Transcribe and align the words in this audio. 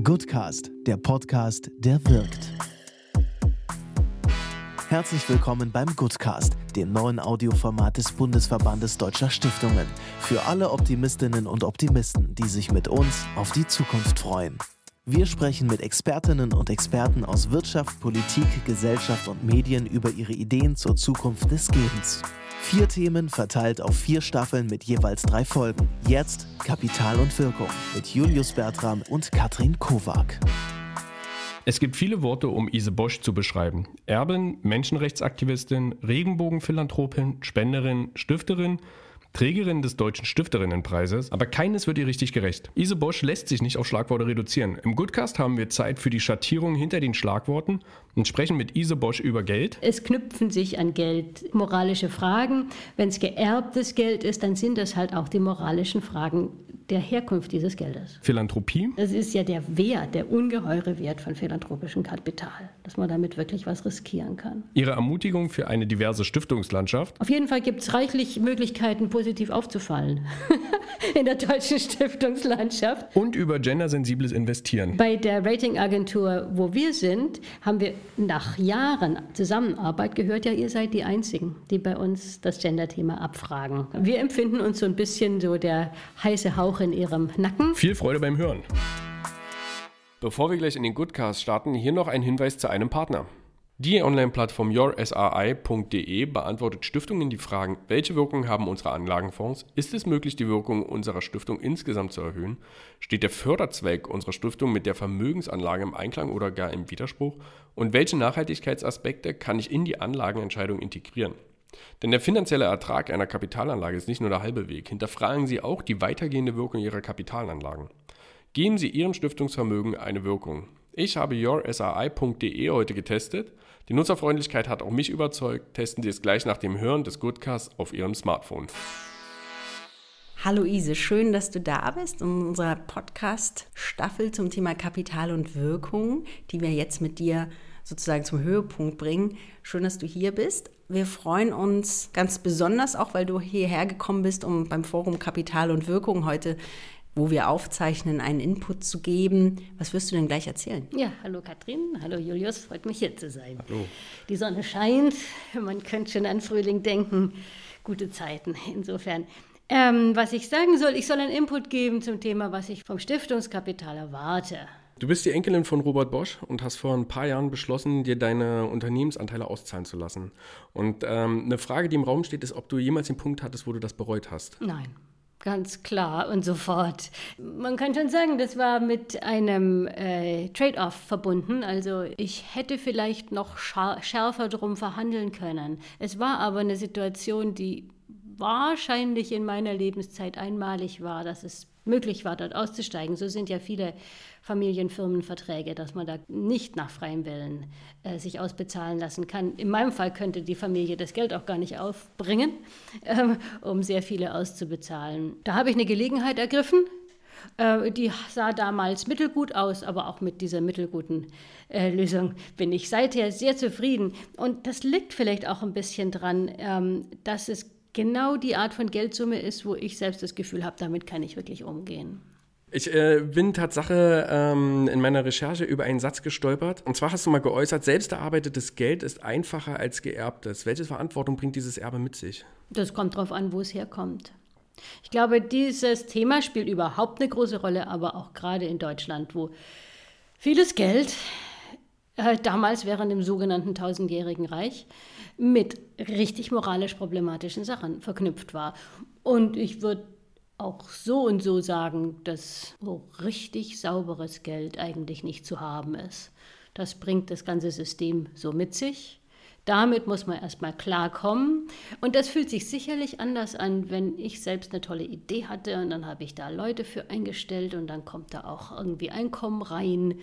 Goodcast, 0.00 0.70
der 0.86 0.96
Podcast, 0.96 1.70
der 1.76 2.02
wirkt. 2.06 2.50
Herzlich 4.88 5.28
willkommen 5.28 5.70
beim 5.70 5.94
Goodcast, 5.96 6.56
dem 6.74 6.92
neuen 6.92 7.20
Audioformat 7.20 7.98
des 7.98 8.10
Bundesverbandes 8.10 8.96
Deutscher 8.96 9.28
Stiftungen. 9.28 9.86
Für 10.18 10.46
alle 10.46 10.70
Optimistinnen 10.70 11.46
und 11.46 11.62
Optimisten, 11.62 12.34
die 12.34 12.48
sich 12.48 12.72
mit 12.72 12.88
uns 12.88 13.26
auf 13.36 13.52
die 13.52 13.66
Zukunft 13.66 14.18
freuen. 14.18 14.56
Wir 15.04 15.26
sprechen 15.26 15.66
mit 15.66 15.80
Expertinnen 15.80 16.52
und 16.52 16.70
Experten 16.70 17.24
aus 17.24 17.50
Wirtschaft, 17.50 17.98
Politik, 17.98 18.46
Gesellschaft 18.64 19.26
und 19.26 19.42
Medien 19.42 19.84
über 19.84 20.10
ihre 20.10 20.32
Ideen 20.32 20.76
zur 20.76 20.94
Zukunft 20.94 21.50
des 21.50 21.66
Gebens. 21.66 22.22
Vier 22.60 22.86
Themen 22.86 23.28
verteilt 23.28 23.80
auf 23.80 23.96
vier 23.96 24.20
Staffeln 24.20 24.68
mit 24.68 24.84
jeweils 24.84 25.22
drei 25.22 25.44
Folgen. 25.44 25.88
Jetzt 26.06 26.46
Kapital 26.60 27.18
und 27.18 27.36
Wirkung 27.36 27.66
mit 27.96 28.14
Julius 28.14 28.52
Bertram 28.52 29.02
und 29.10 29.32
Katrin 29.32 29.76
Kowak. 29.80 30.38
Es 31.64 31.80
gibt 31.80 31.96
viele 31.96 32.22
Worte, 32.22 32.46
um 32.46 32.68
Ise 32.68 32.92
Bosch 32.92 33.22
zu 33.22 33.34
beschreiben. 33.34 33.88
Erbin, 34.06 34.58
Menschenrechtsaktivistin, 34.62 35.96
Regenbogenphilanthropin, 36.04 37.38
Spenderin, 37.40 38.12
Stifterin 38.14 38.78
Trägerin 39.32 39.80
des 39.80 39.96
Deutschen 39.96 40.26
Stifterinnenpreises, 40.26 41.32
aber 41.32 41.46
keines 41.46 41.86
wird 41.86 41.98
ihr 41.98 42.06
richtig 42.06 42.32
gerecht. 42.32 42.70
Ise 42.74 42.96
Bosch 42.96 43.22
lässt 43.22 43.48
sich 43.48 43.62
nicht 43.62 43.78
auf 43.78 43.86
Schlagworte 43.86 44.26
reduzieren. 44.26 44.78
Im 44.84 44.94
Goodcast 44.94 45.38
haben 45.38 45.56
wir 45.56 45.70
Zeit 45.70 45.98
für 45.98 46.10
die 46.10 46.20
Schattierung 46.20 46.74
hinter 46.74 47.00
den 47.00 47.14
Schlagworten 47.14 47.80
und 48.14 48.28
sprechen 48.28 48.56
mit 48.56 48.76
Ise 48.76 48.96
Bosch 48.96 49.20
über 49.20 49.42
Geld. 49.42 49.78
Es 49.80 50.04
knüpfen 50.04 50.50
sich 50.50 50.78
an 50.78 50.92
Geld 50.92 51.54
moralische 51.54 52.10
Fragen. 52.10 52.66
Wenn 52.96 53.08
es 53.08 53.20
geerbtes 53.20 53.94
Geld 53.94 54.22
ist, 54.22 54.42
dann 54.42 54.54
sind 54.54 54.76
das 54.76 54.96
halt 54.96 55.14
auch 55.14 55.28
die 55.28 55.40
moralischen 55.40 56.02
Fragen 56.02 56.50
der 56.90 57.00
Herkunft 57.00 57.52
dieses 57.52 57.76
Geldes. 57.76 58.18
Philanthropie? 58.22 58.90
Das 58.96 59.12
ist 59.12 59.34
ja 59.34 59.42
der 59.42 59.62
Wert, 59.76 60.14
der 60.14 60.30
ungeheure 60.30 60.98
Wert 60.98 61.20
von 61.20 61.34
philanthropischem 61.34 62.02
Kapital, 62.02 62.70
dass 62.82 62.96
man 62.96 63.08
damit 63.08 63.36
wirklich 63.36 63.66
was 63.66 63.84
riskieren 63.84 64.36
kann. 64.36 64.64
Ihre 64.74 64.92
Ermutigung 64.92 65.48
für 65.48 65.68
eine 65.68 65.86
diverse 65.86 66.24
Stiftungslandschaft? 66.24 67.20
Auf 67.20 67.30
jeden 67.30 67.48
Fall 67.48 67.60
gibt 67.60 67.80
es 67.80 67.94
reichlich 67.94 68.40
Möglichkeiten, 68.40 69.08
positiv 69.08 69.50
aufzufallen 69.50 70.26
in 71.14 71.24
der 71.24 71.34
deutschen 71.34 71.78
Stiftungslandschaft. 71.78 73.14
Und 73.16 73.36
über 73.36 73.58
gendersensibles 73.58 74.32
Investieren. 74.32 74.96
Bei 74.96 75.16
der 75.16 75.44
Ratingagentur, 75.44 76.48
wo 76.52 76.72
wir 76.74 76.92
sind, 76.92 77.40
haben 77.60 77.80
wir 77.80 77.94
nach 78.16 78.58
Jahren 78.58 79.20
Zusammenarbeit 79.32 80.14
gehört, 80.14 80.44
ja, 80.44 80.52
ihr 80.52 80.68
seid 80.68 80.94
die 80.94 81.04
Einzigen, 81.04 81.56
die 81.70 81.78
bei 81.78 81.96
uns 81.96 82.40
das 82.40 82.60
Gender-Thema 82.60 83.20
abfragen. 83.20 83.86
Wir 83.98 84.18
empfinden 84.18 84.60
uns 84.60 84.78
so 84.78 84.86
ein 84.86 84.96
bisschen 84.96 85.40
so 85.40 85.56
der 85.56 85.92
heiße 86.22 86.56
Hauch 86.56 86.80
in 86.80 86.92
ihrem 86.92 87.30
Nacken. 87.36 87.74
Viel 87.74 87.94
Freude 87.94 88.20
beim 88.20 88.36
Hören. 88.36 88.62
Bevor 90.20 90.50
wir 90.50 90.56
gleich 90.56 90.76
in 90.76 90.84
den 90.84 90.94
Goodcast 90.94 91.42
starten, 91.42 91.74
hier 91.74 91.92
noch 91.92 92.06
ein 92.06 92.22
Hinweis 92.22 92.56
zu 92.56 92.68
einem 92.68 92.88
Partner. 92.88 93.26
Die 93.84 94.00
Online-Plattform 94.00 94.70
yoursri.de 94.70 96.26
beantwortet 96.26 96.84
Stiftungen 96.84 97.30
die 97.30 97.36
Fragen, 97.36 97.78
welche 97.88 98.14
Wirkung 98.14 98.46
haben 98.46 98.68
unsere 98.68 98.92
Anlagenfonds? 98.92 99.66
Ist 99.74 99.92
es 99.92 100.06
möglich, 100.06 100.36
die 100.36 100.46
Wirkung 100.46 100.84
unserer 100.86 101.20
Stiftung 101.20 101.58
insgesamt 101.58 102.12
zu 102.12 102.20
erhöhen? 102.20 102.58
Steht 103.00 103.24
der 103.24 103.30
Förderzweck 103.30 104.06
unserer 104.06 104.32
Stiftung 104.32 104.70
mit 104.70 104.86
der 104.86 104.94
Vermögensanlage 104.94 105.82
im 105.82 105.94
Einklang 105.94 106.30
oder 106.30 106.52
gar 106.52 106.72
im 106.72 106.92
Widerspruch? 106.92 107.36
Und 107.74 107.92
welche 107.92 108.16
Nachhaltigkeitsaspekte 108.16 109.34
kann 109.34 109.58
ich 109.58 109.72
in 109.72 109.84
die 109.84 110.00
Anlagenentscheidung 110.00 110.78
integrieren? 110.78 111.34
Denn 112.04 112.12
der 112.12 112.20
finanzielle 112.20 112.66
Ertrag 112.66 113.10
einer 113.10 113.26
Kapitalanlage 113.26 113.96
ist 113.96 114.06
nicht 114.06 114.20
nur 114.20 114.30
der 114.30 114.42
halbe 114.42 114.68
Weg. 114.68 114.90
Hinterfragen 114.90 115.48
Sie 115.48 115.60
auch 115.60 115.82
die 115.82 116.00
weitergehende 116.00 116.54
Wirkung 116.54 116.80
Ihrer 116.80 117.00
Kapitalanlagen. 117.00 117.88
Geben 118.52 118.78
Sie 118.78 118.90
Ihrem 118.90 119.12
Stiftungsvermögen 119.12 119.96
eine 119.96 120.22
Wirkung. 120.22 120.68
Ich 120.92 121.16
habe 121.16 121.34
yoursri.de 121.34 122.70
heute 122.70 122.94
getestet 122.94 123.50
die 123.88 123.94
Nutzerfreundlichkeit 123.94 124.68
hat 124.68 124.82
auch 124.82 124.90
mich 124.90 125.10
überzeugt. 125.10 125.74
Testen 125.74 126.02
Sie 126.02 126.08
es 126.08 126.22
gleich 126.22 126.46
nach 126.46 126.58
dem 126.58 126.78
Hören 126.78 127.04
des 127.04 127.18
Goodcasts 127.18 127.70
auf 127.78 127.92
Ihrem 127.92 128.14
Smartphone. 128.14 128.68
Hallo 130.44 130.64
Ise, 130.64 130.94
schön, 130.94 131.32
dass 131.32 131.50
du 131.50 131.60
da 131.60 131.90
bist 131.92 132.20
in 132.20 132.48
unserer 132.48 132.74
Podcast-Staffel 132.74 134.32
zum 134.32 134.50
Thema 134.50 134.74
Kapital 134.74 135.30
und 135.30 135.54
Wirkung, 135.54 136.24
die 136.50 136.60
wir 136.60 136.72
jetzt 136.72 137.00
mit 137.00 137.18
dir 137.18 137.48
sozusagen 137.84 138.24
zum 138.24 138.40
Höhepunkt 138.40 138.98
bringen. 138.98 139.36
Schön, 139.62 139.84
dass 139.84 139.98
du 139.98 140.06
hier 140.06 140.32
bist. 140.32 140.70
Wir 140.88 141.06
freuen 141.06 141.52
uns 141.52 142.10
ganz 142.12 142.38
besonders 142.38 142.96
auch, 142.96 143.14
weil 143.14 143.24
du 143.24 143.40
hierher 143.40 143.86
gekommen 143.86 144.22
bist, 144.22 144.44
um 144.44 144.68
beim 144.68 144.84
Forum 144.84 145.18
Kapital 145.18 145.70
und 145.70 145.88
Wirkung 145.88 146.24
heute 146.24 146.56
wo 147.14 147.30
wir 147.30 147.48
aufzeichnen, 147.48 148.20
einen 148.20 148.40
Input 148.40 148.84
zu 148.84 149.00
geben. 149.00 149.56
Was 149.78 149.92
wirst 149.92 150.10
du 150.10 150.16
denn 150.16 150.28
gleich 150.28 150.46
erzählen? 150.46 150.86
Ja, 150.96 151.12
hallo 151.22 151.42
Katrin, 151.42 151.98
hallo 152.02 152.18
Julius, 152.18 152.58
freut 152.58 152.86
mich 152.86 152.98
hier 152.98 153.16
zu 153.16 153.30
sein. 153.30 153.58
Hallo. 153.68 153.84
Die 154.28 154.36
Sonne 154.36 154.62
scheint, 154.62 155.14
man 155.60 155.82
könnte 155.82 156.12
schon 156.12 156.26
an 156.26 156.40
Frühling 156.40 156.82
denken, 156.82 157.34
gute 157.84 158.10
Zeiten 158.10 158.54
insofern. 158.74 159.26
Ähm, 159.68 160.16
was 160.16 160.32
ich 160.32 160.48
sagen 160.48 160.78
soll, 160.78 160.94
ich 160.94 161.06
soll 161.06 161.18
einen 161.18 161.32
Input 161.32 161.70
geben 161.70 162.02
zum 162.02 162.20
Thema, 162.20 162.52
was 162.52 162.68
ich 162.68 162.84
vom 162.84 162.98
Stiftungskapital 162.98 163.96
erwarte. 163.96 164.58
Du 164.98 165.08
bist 165.08 165.24
die 165.24 165.32
Enkelin 165.32 165.64
von 165.64 165.80
Robert 165.80 166.10
Bosch 166.10 166.38
und 166.46 166.62
hast 166.62 166.76
vor 166.76 166.94
ein 166.94 167.08
paar 167.08 167.26
Jahren 167.26 167.50
beschlossen, 167.50 168.04
dir 168.04 168.16
deine 168.16 168.66
Unternehmensanteile 168.66 169.48
auszahlen 169.48 169.84
zu 169.84 169.96
lassen. 169.96 170.30
Und 170.72 171.04
ähm, 171.04 171.44
eine 171.46 171.58
Frage, 171.58 171.88
die 171.88 171.96
im 171.96 172.04
Raum 172.04 172.22
steht, 172.22 172.44
ist, 172.44 172.52
ob 172.52 172.68
du 172.68 172.78
jemals 172.78 173.08
den 173.08 173.16
Punkt 173.16 173.42
hattest, 173.42 173.66
wo 173.66 173.72
du 173.72 173.80
das 173.80 173.94
bereut 173.94 174.30
hast. 174.30 174.58
Nein. 174.60 174.94
Ganz 175.42 175.82
klar 175.82 176.28
und 176.28 176.44
sofort. 176.44 177.10
Man 177.36 177.76
kann 177.76 177.96
schon 177.96 178.08
sagen, 178.08 178.38
das 178.38 178.56
war 178.56 178.78
mit 178.78 179.24
einem 179.24 179.88
äh, 179.88 180.50
Trade-off 180.50 180.94
verbunden. 180.94 181.64
Also 181.64 182.04
ich 182.16 182.44
hätte 182.54 182.78
vielleicht 182.78 183.32
noch 183.32 183.58
schärfer 183.58 184.48
drum 184.48 184.76
verhandeln 184.76 185.32
können. 185.32 185.80
Es 185.98 186.20
war 186.20 186.38
aber 186.38 186.60
eine 186.60 186.76
Situation, 186.76 187.56
die 187.56 187.88
wahrscheinlich 188.36 189.32
in 189.32 189.44
meiner 189.44 189.74
Lebenszeit 189.74 190.38
einmalig 190.38 191.02
war, 191.02 191.24
dass 191.24 191.42
es 191.42 191.66
möglich 191.84 192.24
war, 192.24 192.36
dort 192.36 192.54
auszusteigen. 192.54 193.16
So 193.16 193.26
sind 193.26 193.48
ja 193.48 193.58
viele 193.58 193.94
Familienfirmenverträge, 194.42 195.74
dass 195.74 195.94
man 195.94 196.06
da 196.06 196.18
nicht 196.28 196.74
nach 196.74 196.90
freiem 196.90 197.24
Willen 197.24 197.66
äh, 198.02 198.18
sich 198.18 198.40
ausbezahlen 198.40 198.98
lassen 198.98 199.28
kann. 199.28 199.54
In 199.56 199.70
meinem 199.70 199.92
Fall 199.92 200.12
könnte 200.12 200.42
die 200.42 200.56
Familie 200.56 200.96
das 200.96 201.12
Geld 201.12 201.32
auch 201.32 201.46
gar 201.46 201.58
nicht 201.58 201.78
aufbringen, 201.78 202.50
äh, 203.04 203.36
um 203.60 203.84
sehr 203.84 204.02
viele 204.02 204.34
auszubezahlen. 204.34 205.36
Da 205.44 205.54
habe 205.54 205.70
ich 205.70 205.76
eine 205.76 205.86
Gelegenheit 205.86 206.40
ergriffen. 206.40 206.84
Äh, 207.56 207.92
die 207.92 208.10
sah 208.30 208.52
damals 208.52 209.06
mittelgut 209.06 209.54
aus, 209.54 209.84
aber 209.84 210.08
auch 210.08 210.20
mit 210.20 210.40
dieser 210.40 210.60
mittelguten 210.60 211.28
äh, 211.68 211.90
Lösung 211.90 212.34
bin 212.56 212.72
ich 212.72 212.88
seither 212.88 213.30
sehr 213.30 213.56
zufrieden. 213.56 214.12
Und 214.36 214.66
das 214.66 214.82
liegt 214.82 215.12
vielleicht 215.14 215.46
auch 215.46 215.62
ein 215.62 215.72
bisschen 215.72 216.10
dran, 216.10 216.50
ähm, 216.58 217.06
dass 217.22 217.48
es 217.48 217.70
genau 217.92 218.36
die 218.36 218.56
Art 218.56 218.74
von 218.74 218.90
Geldsumme 218.90 219.40
ist, 219.40 219.64
wo 219.64 219.76
ich 219.76 219.98
selbst 219.98 220.22
das 220.22 220.34
Gefühl 220.34 220.64
habe, 220.64 220.76
damit 220.80 221.06
kann 221.06 221.22
ich 221.22 221.36
wirklich 221.36 221.62
umgehen. 221.62 222.20
Ich 222.74 222.92
äh, 222.92 223.20
bin 223.20 223.52
Tatsache 223.52 224.26
ähm, 224.30 224.88
in 224.88 224.98
meiner 225.02 225.26
Recherche 225.26 225.62
über 225.62 225.84
einen 225.84 226.00
Satz 226.00 226.22
gestolpert. 226.22 226.82
Und 226.86 226.96
zwar 226.96 227.12
hast 227.12 227.26
du 227.26 227.30
mal 227.30 227.40
geäußert, 227.40 227.84
selbst 227.84 228.12
erarbeitetes 228.12 228.76
Geld 228.76 229.02
ist 229.02 229.22
einfacher 229.22 229.78
als 229.78 230.00
geerbtes. 230.00 230.64
Welche 230.64 230.86
Verantwortung 230.86 231.36
bringt 231.36 231.54
dieses 231.54 231.76
Erbe 231.76 231.98
mit 231.98 232.16
sich? 232.16 232.46
Das 232.70 232.94
kommt 232.94 233.14
darauf 233.14 233.30
an, 233.30 233.52
wo 233.52 233.60
es 233.60 233.74
herkommt. 233.74 234.32
Ich 235.02 235.10
glaube, 235.10 235.42
dieses 235.42 236.06
Thema 236.06 236.40
spielt 236.40 236.66
überhaupt 236.66 237.20
eine 237.20 237.28
große 237.28 237.60
Rolle, 237.60 237.88
aber 237.88 238.16
auch 238.16 238.32
gerade 238.32 238.64
in 238.64 238.78
Deutschland, 238.78 239.34
wo 239.34 239.50
vieles 240.38 240.74
Geld 240.74 241.14
äh, 242.16 242.38
damals 242.42 242.86
während 242.86 243.12
dem 243.12 243.22
sogenannten 243.22 243.74
tausendjährigen 243.74 244.46
Reich 244.46 244.86
mit 245.36 245.78
richtig 245.98 246.50
moralisch 246.50 246.94
problematischen 246.94 247.64
Sachen 247.64 248.00
verknüpft 248.00 248.54
war. 248.54 248.72
Und 249.22 249.58
ich 249.58 249.82
würde 249.82 250.04
auch 250.62 250.88
so 250.88 251.22
und 251.22 251.42
so 251.42 251.60
sagen, 251.60 252.20
dass 252.24 252.74
so 252.80 253.02
richtig 253.22 253.80
sauberes 253.80 254.42
Geld 254.42 254.78
eigentlich 254.78 255.24
nicht 255.24 255.46
zu 255.46 255.60
haben 255.60 255.94
ist. 255.94 256.32
Das 256.74 256.94
bringt 256.94 257.30
das 257.30 257.44
ganze 257.44 257.70
System 257.70 258.26
so 258.34 258.52
mit 258.52 258.74
sich. 258.74 259.20
Damit 259.64 260.08
muss 260.08 260.26
man 260.26 260.42
erstmal 260.42 260.72
klarkommen. 260.72 261.68
Und 262.00 262.16
das 262.16 262.28
fühlt 262.28 262.50
sich 262.50 262.68
sicherlich 262.68 263.20
anders 263.20 263.54
an, 263.54 263.90
wenn 263.90 264.18
ich 264.18 264.42
selbst 264.42 264.72
eine 264.72 264.80
tolle 264.80 265.04
Idee 265.04 265.46
hatte 265.46 265.80
und 265.80 265.90
dann 265.90 266.06
habe 266.06 266.24
ich 266.24 266.34
da 266.34 266.48
Leute 266.48 266.84
für 266.84 267.10
eingestellt 267.10 267.74
und 267.74 267.86
dann 267.86 268.04
kommt 268.04 268.34
da 268.34 268.44
auch 268.44 268.76
irgendwie 268.76 269.10
Einkommen 269.10 269.62
rein. 269.62 270.18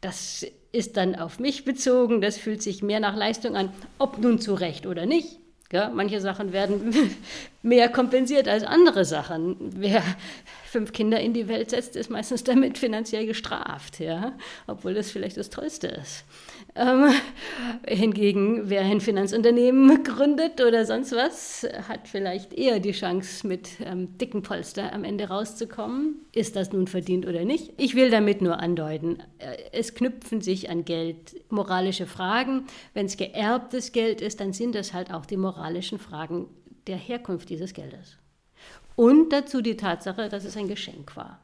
Das 0.00 0.44
ist 0.72 0.96
dann 0.96 1.14
auf 1.14 1.38
mich 1.38 1.64
bezogen, 1.64 2.20
das 2.20 2.36
fühlt 2.36 2.62
sich 2.62 2.82
mehr 2.82 2.98
nach 2.98 3.14
Leistung 3.14 3.54
an, 3.54 3.70
ob 3.98 4.18
nun 4.18 4.40
zu 4.40 4.54
Recht 4.54 4.86
oder 4.86 5.06
nicht. 5.06 5.38
Ja, 5.74 5.90
manche 5.92 6.20
Sachen 6.20 6.52
werden 6.52 6.94
mehr 7.62 7.88
kompensiert 7.88 8.46
als 8.46 8.62
andere 8.62 9.04
Sachen. 9.04 9.56
Wer 9.58 10.04
fünf 10.74 10.92
Kinder 10.92 11.20
in 11.20 11.32
die 11.32 11.46
Welt 11.46 11.70
setzt, 11.70 11.94
ist 11.94 12.10
meistens 12.10 12.42
damit 12.42 12.78
finanziell 12.78 13.26
gestraft, 13.26 14.00
ja, 14.00 14.36
obwohl 14.66 14.92
das 14.92 15.12
vielleicht 15.12 15.36
das 15.36 15.48
Tollste 15.48 15.86
ist. 15.86 16.24
Ähm, 16.74 17.12
hingegen, 17.86 18.68
wer 18.68 18.80
ein 18.80 19.00
Finanzunternehmen 19.00 20.02
gründet 20.02 20.60
oder 20.60 20.84
sonst 20.84 21.12
was, 21.12 21.64
hat 21.86 22.08
vielleicht 22.08 22.52
eher 22.52 22.80
die 22.80 22.90
Chance, 22.90 23.46
mit 23.46 23.68
ähm, 23.84 24.18
dicken 24.18 24.42
Polster 24.42 24.92
am 24.92 25.04
Ende 25.04 25.28
rauszukommen. 25.28 26.16
Ist 26.32 26.56
das 26.56 26.72
nun 26.72 26.88
verdient 26.88 27.24
oder 27.24 27.44
nicht? 27.44 27.72
Ich 27.76 27.94
will 27.94 28.10
damit 28.10 28.42
nur 28.42 28.58
andeuten, 28.58 29.20
äh, 29.38 29.56
es 29.70 29.94
knüpfen 29.94 30.40
sich 30.40 30.70
an 30.70 30.84
Geld 30.84 31.36
moralische 31.50 32.06
Fragen. 32.06 32.66
Wenn 32.94 33.06
es 33.06 33.16
geerbtes 33.16 33.92
Geld 33.92 34.20
ist, 34.20 34.40
dann 34.40 34.52
sind 34.52 34.74
das 34.74 34.92
halt 34.92 35.14
auch 35.14 35.24
die 35.24 35.36
moralischen 35.36 36.00
Fragen 36.00 36.48
der 36.88 36.96
Herkunft 36.96 37.48
dieses 37.48 37.74
Geldes. 37.74 38.18
Und 38.96 39.32
dazu 39.32 39.60
die 39.60 39.76
Tatsache, 39.76 40.28
dass 40.28 40.44
es 40.44 40.56
ein 40.56 40.68
Geschenk 40.68 41.16
war. 41.16 41.40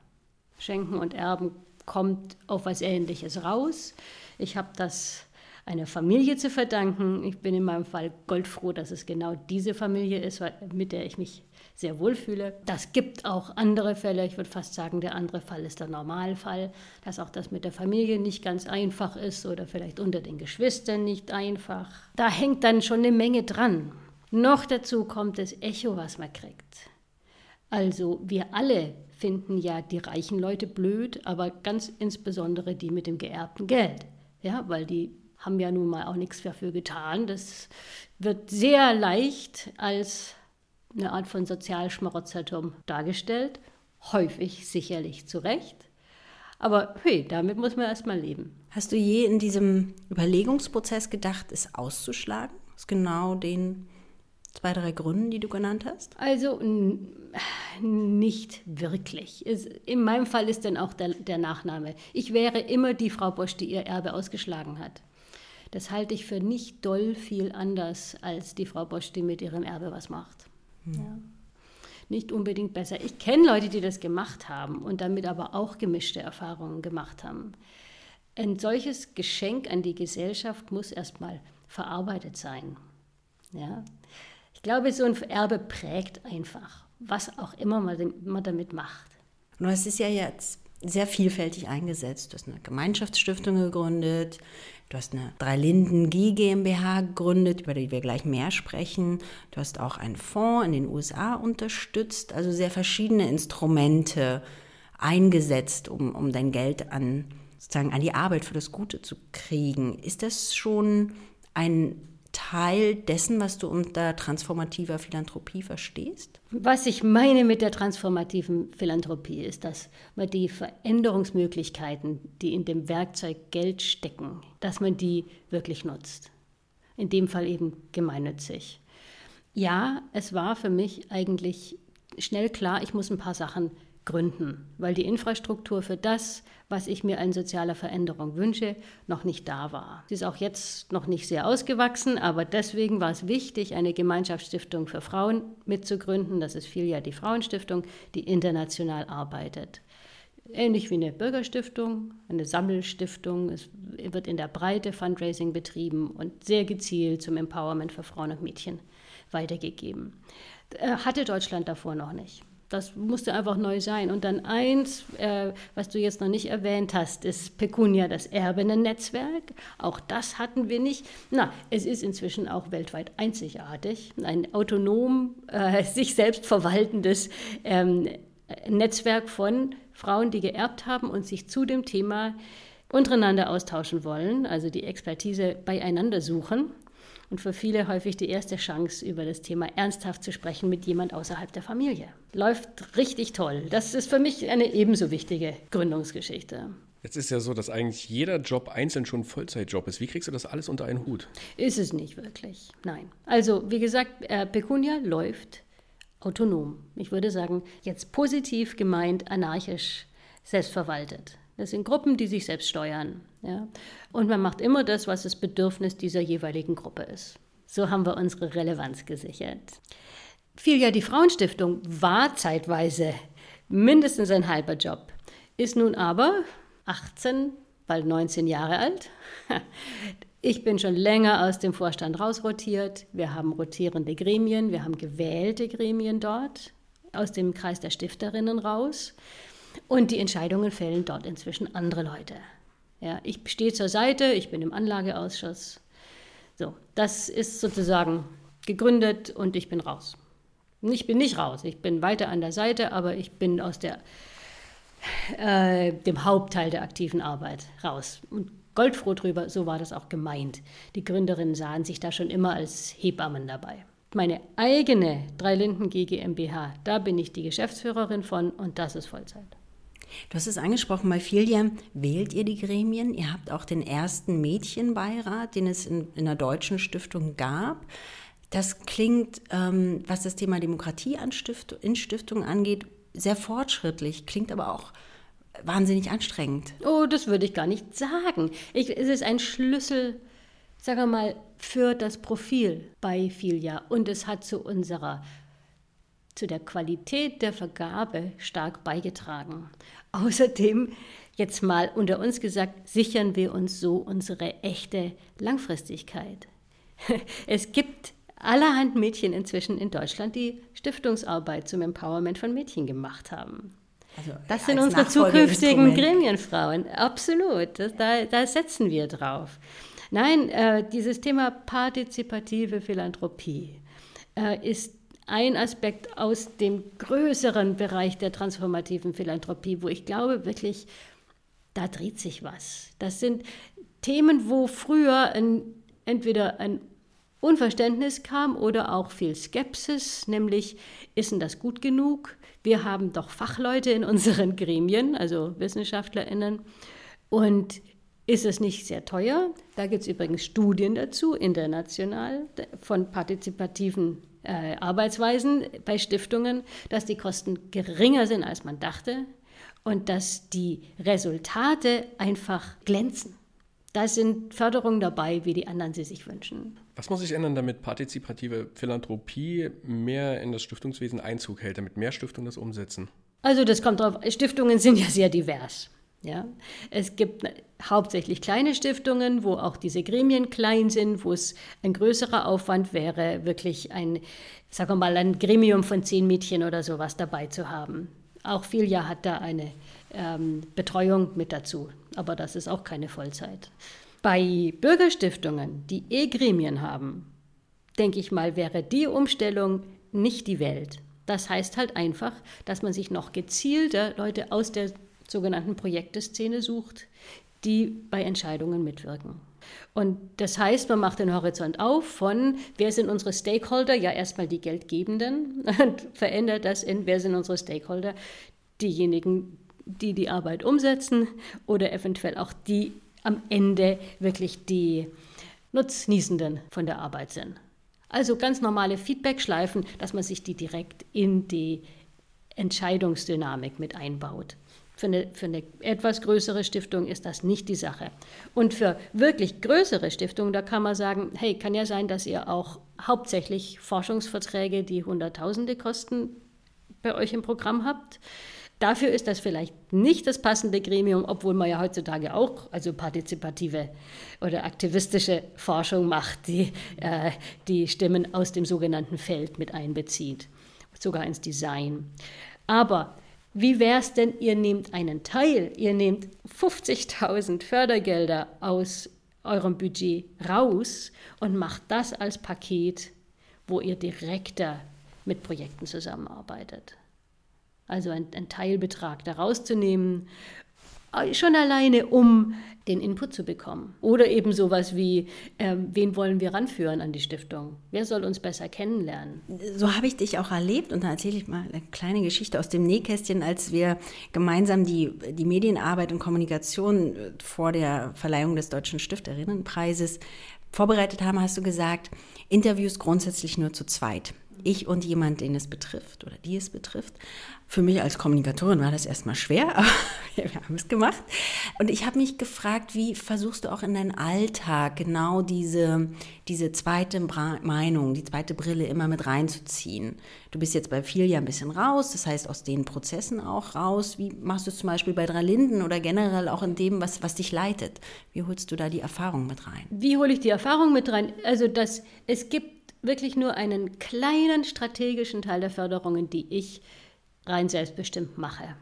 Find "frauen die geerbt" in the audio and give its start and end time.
179.92-180.86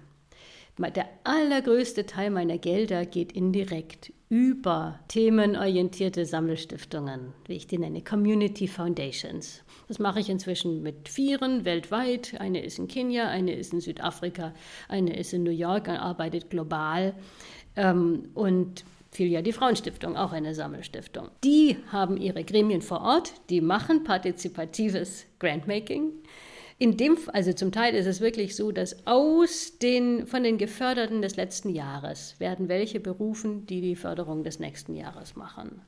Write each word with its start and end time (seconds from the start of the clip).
Der 0.78 1.08
allergrößte 1.24 2.06
Teil 2.06 2.30
meiner 2.30 2.56
Gelder 2.56 3.04
geht 3.04 3.32
indirekt 3.32 4.12
über 4.28 5.00
themenorientierte 5.08 6.24
Sammelstiftungen, 6.24 7.32
wie 7.46 7.54
ich 7.54 7.66
die 7.66 7.78
nenne, 7.78 8.02
Community 8.02 8.68
Foundations. 8.68 9.64
Das 9.88 9.98
mache 9.98 10.20
ich 10.20 10.28
inzwischen 10.28 10.82
mit 10.82 11.08
vieren 11.08 11.64
weltweit. 11.64 12.38
Eine 12.38 12.62
ist 12.62 12.78
in 12.78 12.86
Kenia, 12.86 13.26
eine 13.26 13.54
ist 13.54 13.72
in 13.72 13.80
Südafrika, 13.80 14.54
eine 14.86 15.16
ist 15.16 15.32
in 15.32 15.42
New 15.42 15.50
York 15.50 15.88
und 15.88 15.96
arbeitet 15.96 16.48
global. 16.48 17.14
Ähm, 17.74 18.28
und 18.34 18.84
fiel 19.10 19.28
ja 19.28 19.42
die 19.42 19.52
Frauenstiftung, 19.52 20.16
auch 20.16 20.32
eine 20.32 20.54
Sammelstiftung. 20.54 21.30
Die 21.44 21.76
haben 21.90 22.16
ihre 22.16 22.44
Gremien 22.44 22.82
vor 22.82 23.00
Ort, 23.00 23.32
die 23.50 23.60
machen 23.60 24.04
partizipatives 24.04 25.26
Grantmaking. 25.38 26.12
In 26.80 26.96
dem, 26.96 27.18
also 27.32 27.52
zum 27.52 27.72
Teil 27.72 27.94
ist 27.94 28.06
es 28.06 28.20
wirklich 28.20 28.54
so, 28.54 28.70
dass 28.70 29.06
aus 29.06 29.78
den, 29.78 30.26
von 30.26 30.44
den 30.44 30.58
Geförderten 30.58 31.22
des 31.22 31.36
letzten 31.36 31.70
Jahres 31.70 32.36
werden 32.38 32.68
welche 32.68 33.00
berufen, 33.00 33.66
die 33.66 33.80
die 33.80 33.96
Förderung 33.96 34.44
des 34.44 34.60
nächsten 34.60 34.94
Jahres 34.94 35.34
machen 35.34 35.82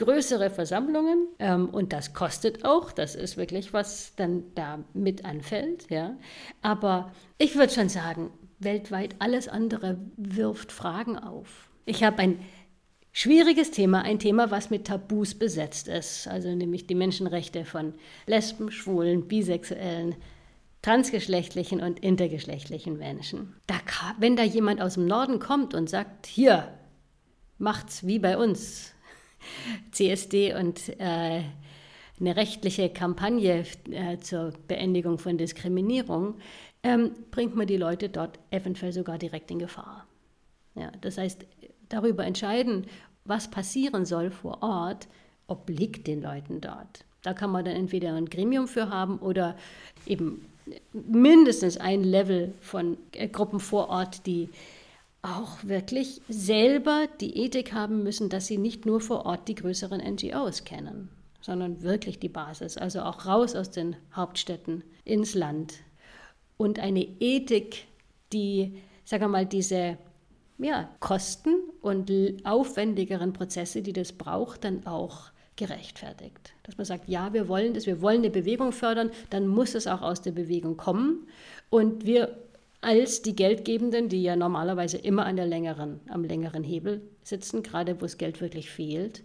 größere 0.00 0.48
Versammlungen 0.48 1.28
ähm, 1.38 1.68
und 1.68 1.92
das 1.92 2.14
kostet 2.14 2.64
auch. 2.64 2.90
Das 2.90 3.14
ist 3.14 3.36
wirklich 3.36 3.72
was 3.72 4.14
dann 4.16 4.44
da 4.54 4.82
mit 4.94 5.24
anfällt. 5.24 5.90
Ja. 5.90 6.16
Aber 6.62 7.12
ich 7.38 7.54
würde 7.54 7.72
schon 7.72 7.90
sagen, 7.90 8.30
weltweit 8.58 9.14
alles 9.18 9.46
andere 9.46 9.98
wirft 10.16 10.72
Fragen 10.72 11.18
auf. 11.18 11.69
Ich 11.84 12.02
habe 12.02 12.18
ein 12.18 12.40
schwieriges 13.12 13.70
Thema, 13.70 14.02
ein 14.02 14.18
Thema, 14.18 14.50
was 14.50 14.70
mit 14.70 14.86
Tabus 14.86 15.34
besetzt 15.34 15.88
ist, 15.88 16.28
also 16.28 16.54
nämlich 16.54 16.86
die 16.86 16.94
Menschenrechte 16.94 17.64
von 17.64 17.94
Lesben, 18.26 18.70
Schwulen, 18.70 19.26
Bisexuellen, 19.26 20.16
transgeschlechtlichen 20.82 21.80
und 21.80 22.00
intergeschlechtlichen 22.00 22.96
Menschen. 22.96 23.54
Da, 23.66 23.74
wenn 24.18 24.36
da 24.36 24.42
jemand 24.42 24.80
aus 24.80 24.94
dem 24.94 25.06
Norden 25.06 25.38
kommt 25.38 25.74
und 25.74 25.90
sagt, 25.90 26.26
hier, 26.26 26.72
macht's 27.58 28.06
wie 28.06 28.18
bei 28.18 28.38
uns, 28.38 28.94
CSD 29.90 30.54
und 30.54 30.88
äh, 31.00 31.42
eine 32.20 32.36
rechtliche 32.36 32.90
Kampagne 32.90 33.64
äh, 33.90 34.18
zur 34.18 34.52
Beendigung 34.68 35.18
von 35.18 35.38
Diskriminierung, 35.38 36.38
ähm, 36.82 37.12
bringt 37.30 37.56
man 37.56 37.66
die 37.66 37.76
Leute 37.76 38.08
dort 38.08 38.38
eventuell 38.50 38.92
sogar 38.92 39.18
direkt 39.18 39.50
in 39.50 39.58
Gefahr. 39.58 40.06
Ja, 40.74 40.92
das 41.00 41.18
heißt, 41.18 41.44
darüber 41.90 42.24
entscheiden, 42.24 42.86
was 43.24 43.50
passieren 43.50 44.06
soll 44.06 44.30
vor 44.30 44.62
Ort, 44.62 45.08
obliegt 45.46 46.06
den 46.06 46.22
Leuten 46.22 46.62
dort. 46.62 47.04
Da 47.22 47.34
kann 47.34 47.50
man 47.50 47.64
dann 47.64 47.76
entweder 47.76 48.14
ein 48.14 48.30
Gremium 48.30 48.66
für 48.66 48.88
haben 48.88 49.18
oder 49.18 49.56
eben 50.06 50.46
mindestens 50.92 51.76
ein 51.76 52.02
Level 52.02 52.54
von 52.60 52.96
äh, 53.12 53.28
Gruppen 53.28 53.60
vor 53.60 53.88
Ort, 53.88 54.26
die 54.26 54.48
auch 55.22 55.62
wirklich 55.64 56.22
selber 56.28 57.06
die 57.20 57.36
Ethik 57.36 57.72
haben 57.74 58.02
müssen, 58.02 58.30
dass 58.30 58.46
sie 58.46 58.56
nicht 58.56 58.86
nur 58.86 59.00
vor 59.00 59.26
Ort 59.26 59.48
die 59.48 59.54
größeren 59.54 60.00
NGOs 60.00 60.64
kennen, 60.64 61.10
sondern 61.42 61.82
wirklich 61.82 62.18
die 62.18 62.30
Basis, 62.30 62.78
also 62.78 63.02
auch 63.02 63.26
raus 63.26 63.54
aus 63.54 63.70
den 63.70 63.96
Hauptstädten 64.14 64.82
ins 65.04 65.34
Land. 65.34 65.74
Und 66.56 66.78
eine 66.78 67.06
Ethik, 67.20 67.86
die, 68.32 68.78
sagen 69.04 69.24
wir 69.24 69.28
mal, 69.28 69.46
diese 69.46 69.98
ja, 70.60 70.88
Kosten 71.00 71.54
und 71.80 72.10
aufwendigeren 72.44 73.32
Prozesse, 73.32 73.82
die 73.82 73.92
das 73.92 74.12
braucht, 74.12 74.64
dann 74.64 74.86
auch 74.86 75.30
gerechtfertigt. 75.56 76.54
Dass 76.62 76.76
man 76.76 76.86
sagt, 76.86 77.08
ja, 77.08 77.32
wir 77.32 77.48
wollen 77.48 77.74
das, 77.74 77.86
wir 77.86 78.00
wollen 78.00 78.18
eine 78.18 78.30
Bewegung 78.30 78.72
fördern, 78.72 79.10
dann 79.30 79.46
muss 79.46 79.74
es 79.74 79.86
auch 79.86 80.02
aus 80.02 80.22
der 80.22 80.32
Bewegung 80.32 80.76
kommen. 80.76 81.26
Und 81.68 82.06
wir 82.06 82.36
als 82.80 83.20
die 83.22 83.36
Geldgebenden, 83.36 84.08
die 84.08 84.22
ja 84.22 84.36
normalerweise 84.36 84.96
immer 84.96 85.26
an 85.26 85.36
der 85.36 85.46
längeren, 85.46 86.00
am 86.08 86.24
längeren 86.24 86.64
Hebel 86.64 87.02
sitzen, 87.22 87.62
gerade 87.62 87.96
wo 87.96 88.02
das 88.02 88.16
Geld 88.16 88.40
wirklich 88.40 88.70
fehlt, 88.70 89.22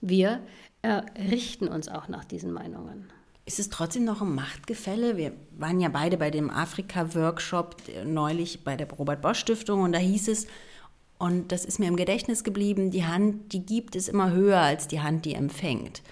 wir 0.00 0.40
äh, 0.82 1.02
richten 1.30 1.68
uns 1.68 1.88
auch 1.88 2.08
nach 2.08 2.24
diesen 2.24 2.52
Meinungen. 2.52 3.10
Ist 3.46 3.58
es 3.58 3.68
trotzdem 3.68 4.04
noch 4.04 4.22
ein 4.22 4.34
Machtgefälle? 4.34 5.18
Wir 5.18 5.32
waren 5.58 5.80
ja 5.80 5.90
beide 5.90 6.16
bei 6.16 6.30
dem 6.30 6.48
Afrika-Workshop 6.48 7.76
neulich 8.06 8.64
bei 8.64 8.74
der 8.74 8.90
Robert 8.90 9.20
Bosch 9.20 9.40
Stiftung 9.40 9.82
und 9.82 9.92
da 9.92 9.98
hieß 9.98 10.28
es, 10.28 10.46
und 11.18 11.52
das 11.52 11.64
ist 11.64 11.78
mir 11.78 11.86
im 11.86 11.96
Gedächtnis 11.96 12.44
geblieben, 12.44 12.90
die 12.90 13.04
Hand, 13.04 13.52
die 13.52 13.64
gibt, 13.64 13.94
ist 13.96 14.08
immer 14.08 14.32
höher 14.32 14.58
als 14.58 14.88
die 14.88 15.00
Hand, 15.00 15.24
die 15.24 15.34
empfängt. 15.34 16.02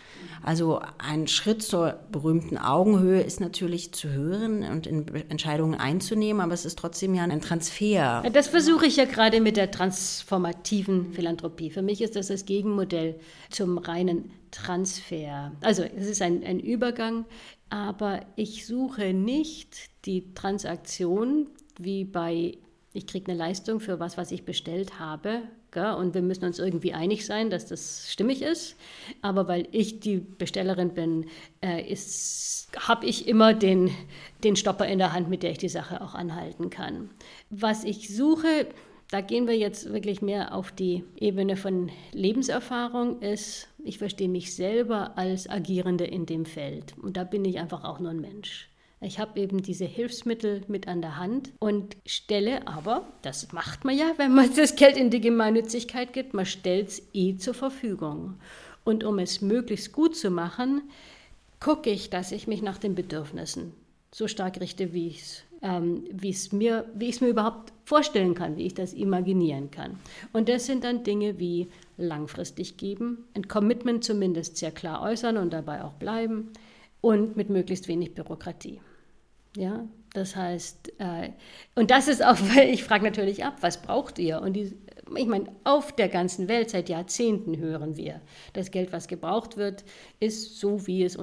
Also 0.43 0.81
ein 0.99 1.29
Schritt 1.29 1.63
zur 1.63 2.01
berühmten 2.11 2.59
Augenhöhe 2.59 3.21
ist 3.21 3.41
natürlich 3.41 3.93
zu 3.93 4.09
hören 4.09 4.65
und 4.65 4.87
in 4.87 5.07
Entscheidungen 5.29 5.79
einzunehmen, 5.79 6.43
aber 6.43 6.55
es 6.55 6.65
ist 6.65 6.79
trotzdem 6.79 7.15
ja 7.15 7.23
ein 7.23 7.41
Transfer. 7.41 8.25
Das 8.33 8.49
versuche 8.49 8.87
ich 8.87 8.97
ja 8.97 9.05
gerade 9.05 9.41
mit 9.41 9.57
der 9.57 9.71
transformativen 9.71 11.13
Philanthropie. 11.13 11.71
Für 11.71 11.83
mich 11.83 12.03
ist 12.03 12.17
das 12.17 12.27
das 12.27 12.45
Gegenmodell 12.45 13.21
zum 13.51 13.79
reinen 13.79 14.31
Transfer. 14.51 15.53
Also 15.61 15.83
es 15.83 16.07
ist 16.07 16.23
ein, 16.23 16.43
ein 16.45 16.59
Übergang, 16.59 17.25
aber 17.71 18.21
ich 18.35 18.67
suche 18.67 19.15
nicht 19.15 19.91
die 20.05 20.35
Transaktion 20.35 21.49
wie 21.79 22.05
bei 22.05 22.59
ich 22.95 23.07
kriege 23.07 23.31
eine 23.31 23.39
Leistung 23.39 23.81
für 23.81 24.01
was, 24.01 24.19
was 24.19 24.33
ich 24.33 24.45
bestellt 24.45 24.99
habe. 24.99 25.43
Gell? 25.71 25.95
Und 25.95 26.15
wir 26.15 26.23
müssen 26.23 26.45
uns 26.45 26.59
irgendwie 26.59 26.93
einig 26.93 27.25
sein, 27.25 27.49
dass 27.49 27.67
das 27.67 28.11
stimmig 28.11 28.43
ist. 28.43 28.77
Aber 29.23 29.49
weil 29.49 29.67
ich 29.73 30.01
die 30.01 30.19
Bestellerin 30.19 30.91
bin, 30.91 31.27
äh, 31.63 31.97
habe 32.79 33.07
ich 33.07 33.29
immer 33.29 33.55
den, 33.55 33.91
den 34.45 34.57
Stopper 34.57 34.87
in 34.87 34.99
der 34.99 35.13
Hand, 35.13 35.31
mit 35.31 35.43
der 35.43 35.53
ich 35.53 35.59
die 35.59 35.69
Sache 35.69 36.03
auch 36.03 36.15
anhalten 36.15 36.69
kann. 36.69 37.11
Was 37.49 37.85
ich 37.85 38.15
suche, 38.15 38.67
da 39.11 39.21
gehen 39.21 39.47
wir 39.47 39.57
jetzt 39.57 39.93
wirklich 39.93 40.23
mehr 40.23 40.55
auf 40.55 40.73
die 40.73 41.05
Ebene 41.19 41.57
von 41.57 41.91
Lebenserfahrung, 42.13 43.21
ist, 43.21 43.69
ich 43.85 43.99
verstehe 43.99 44.29
mich 44.29 44.55
selber 44.55 45.17
als 45.17 45.49
Agierende 45.49 46.05
in 46.05 46.27
dem 46.27 46.45
Feld. 46.45 46.95
Und 46.99 47.17
da 47.17 47.25
bin 47.25 47.45
ich 47.45 47.59
einfach 47.59 47.85
auch 47.85 48.01
nur 48.01 48.11
ein 48.11 48.21
Mensch. 48.21 48.72
Ich 49.03 49.19
habe 49.19 49.41
eben 49.41 49.63
diese 49.63 49.85
Hilfsmittel 49.85 50.63
mit 50.69 50.87
an 50.87 51.03
der 51.03 51.17
Hand 51.17 51.53
und 51.59 51.97
stelle 52.07 52.69
aber, 52.69 53.09
das 53.23 53.53
macht 53.53 53.85
man 53.85 53.97
ja, 53.97 54.13
wenn 54.17 54.33
man 54.33 54.51
das 54.57 54.77
Geld 54.77 54.97
in 54.97 55.11
die 55.11 55.21
Gemeinnützigkeit 55.21 56.13
gibt, 56.13 56.35
man 56.35 56.47
stellt 56.47 56.89
es 56.89 57.03
eh 57.13 57.37
zur 57.37 57.55
Verfügung. 57.55 58.39
Und 58.85 59.05
um 59.05 59.19
es 59.19 59.41
möglichst 59.41 59.93
gut 59.93 60.17
zu 60.17 60.31
machen, 60.31 60.83
gucke 61.59 61.91
ich, 61.91 62.11
dass 62.11 62.33
ich 62.33 62.47
mich 62.47 62.63
nach 62.63 62.79
den 62.79 62.95
Bedürfnissen 62.95 63.73
so 64.13 64.29
stark 64.29 64.61
richte, 64.61 64.93
wie 64.93 65.09
ich 65.09 65.23
es 65.23 65.43
ähm, 65.63 66.05
wie 66.13 66.31
ich 66.31 66.37
es 66.37 66.53
mir 67.21 67.29
überhaupt 67.29 67.73
vorstellen 67.85 68.35
kann, 68.35 68.57
wie 68.57 68.67
ich 68.67 68.75
das 68.75 68.93
imaginieren 68.93 69.71
kann. 69.71 69.99
Und 70.33 70.49
das 70.49 70.67
sind 70.67 70.85
dann 70.85 71.05
Dinge 71.05 71.39
wie 71.39 71.69
langfristig 71.97 72.77
geben, 72.77 73.25
ein 73.35 73.47
Commitment 73.47 74.03
zumindest 74.05 74.57
sehr 74.57 74.73
klar 74.73 75.03
äußern 75.03 75.37
und 75.37 75.53
dabei 75.53 75.85
auch 75.85 75.93
bleiben 75.95 76.51
und 77.01 77.37
mit 77.37 77.49
möglichst 77.49 77.89
wenig 77.89 78.15
Bürokratie. 78.15 78.81
Ja, 79.57 79.87
das 80.15 80.37
heißt, 80.37 80.93
äh, 80.99 81.31
und 81.75 81.91
das 81.91 82.09
ist 82.09 82.25
auch, 82.25 82.37
weil 82.55 82.69
ich 82.69 82.85
frage 82.85 83.05
natürlich 83.05 83.45
ab, 83.45 83.57
was 83.61 83.83
braucht 83.83 84.19
ihr? 84.19 84.41
Und 84.41 84.55
die, 84.55 84.75
ich 85.17 85.27
meine, 85.27 85.47
auf 85.65 85.93
der 85.93 86.09
ganzen 86.09 86.49
Welt 86.49 86.71
seit 86.71 86.89
Jahrzehnten 86.89 87.59
hören 87.59 87.97
wir, 87.97 88.21
das 88.55 88.71
Geld, 88.71 88.93
was 88.93 89.09
gebraucht 89.09 89.57
wird, 89.57 89.85
ist 90.21 90.59
so, 90.59 90.87
wie 90.87 91.05
es 91.05 91.17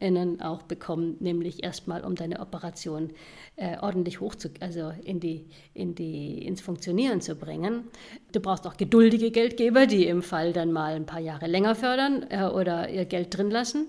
UnternehmerInnen 0.00 0.40
auch 0.40 0.62
bekommen, 0.62 1.16
nämlich 1.20 1.62
erstmal, 1.64 2.04
um 2.04 2.14
deine 2.14 2.40
Operation 2.40 3.10
äh, 3.56 3.78
ordentlich 3.80 4.20
hoch 4.20 4.34
zu, 4.34 4.50
also 4.60 4.92
in 5.04 5.20
die, 5.20 5.46
in 5.72 5.94
die, 5.94 6.44
ins 6.44 6.60
Funktionieren 6.60 7.20
zu 7.20 7.34
bringen. 7.34 7.84
Du 8.32 8.40
brauchst 8.40 8.66
auch 8.66 8.76
geduldige 8.76 9.30
Geldgeber, 9.30 9.86
die 9.86 10.06
im 10.06 10.22
Fall 10.22 10.52
dann 10.52 10.72
mal 10.72 10.94
ein 10.94 11.06
paar 11.06 11.20
Jahre 11.20 11.46
länger 11.46 11.74
fördern 11.74 12.26
äh, 12.28 12.44
oder 12.44 12.90
ihr 12.90 13.06
Geld 13.06 13.36
drin 13.36 13.50
lassen. 13.50 13.86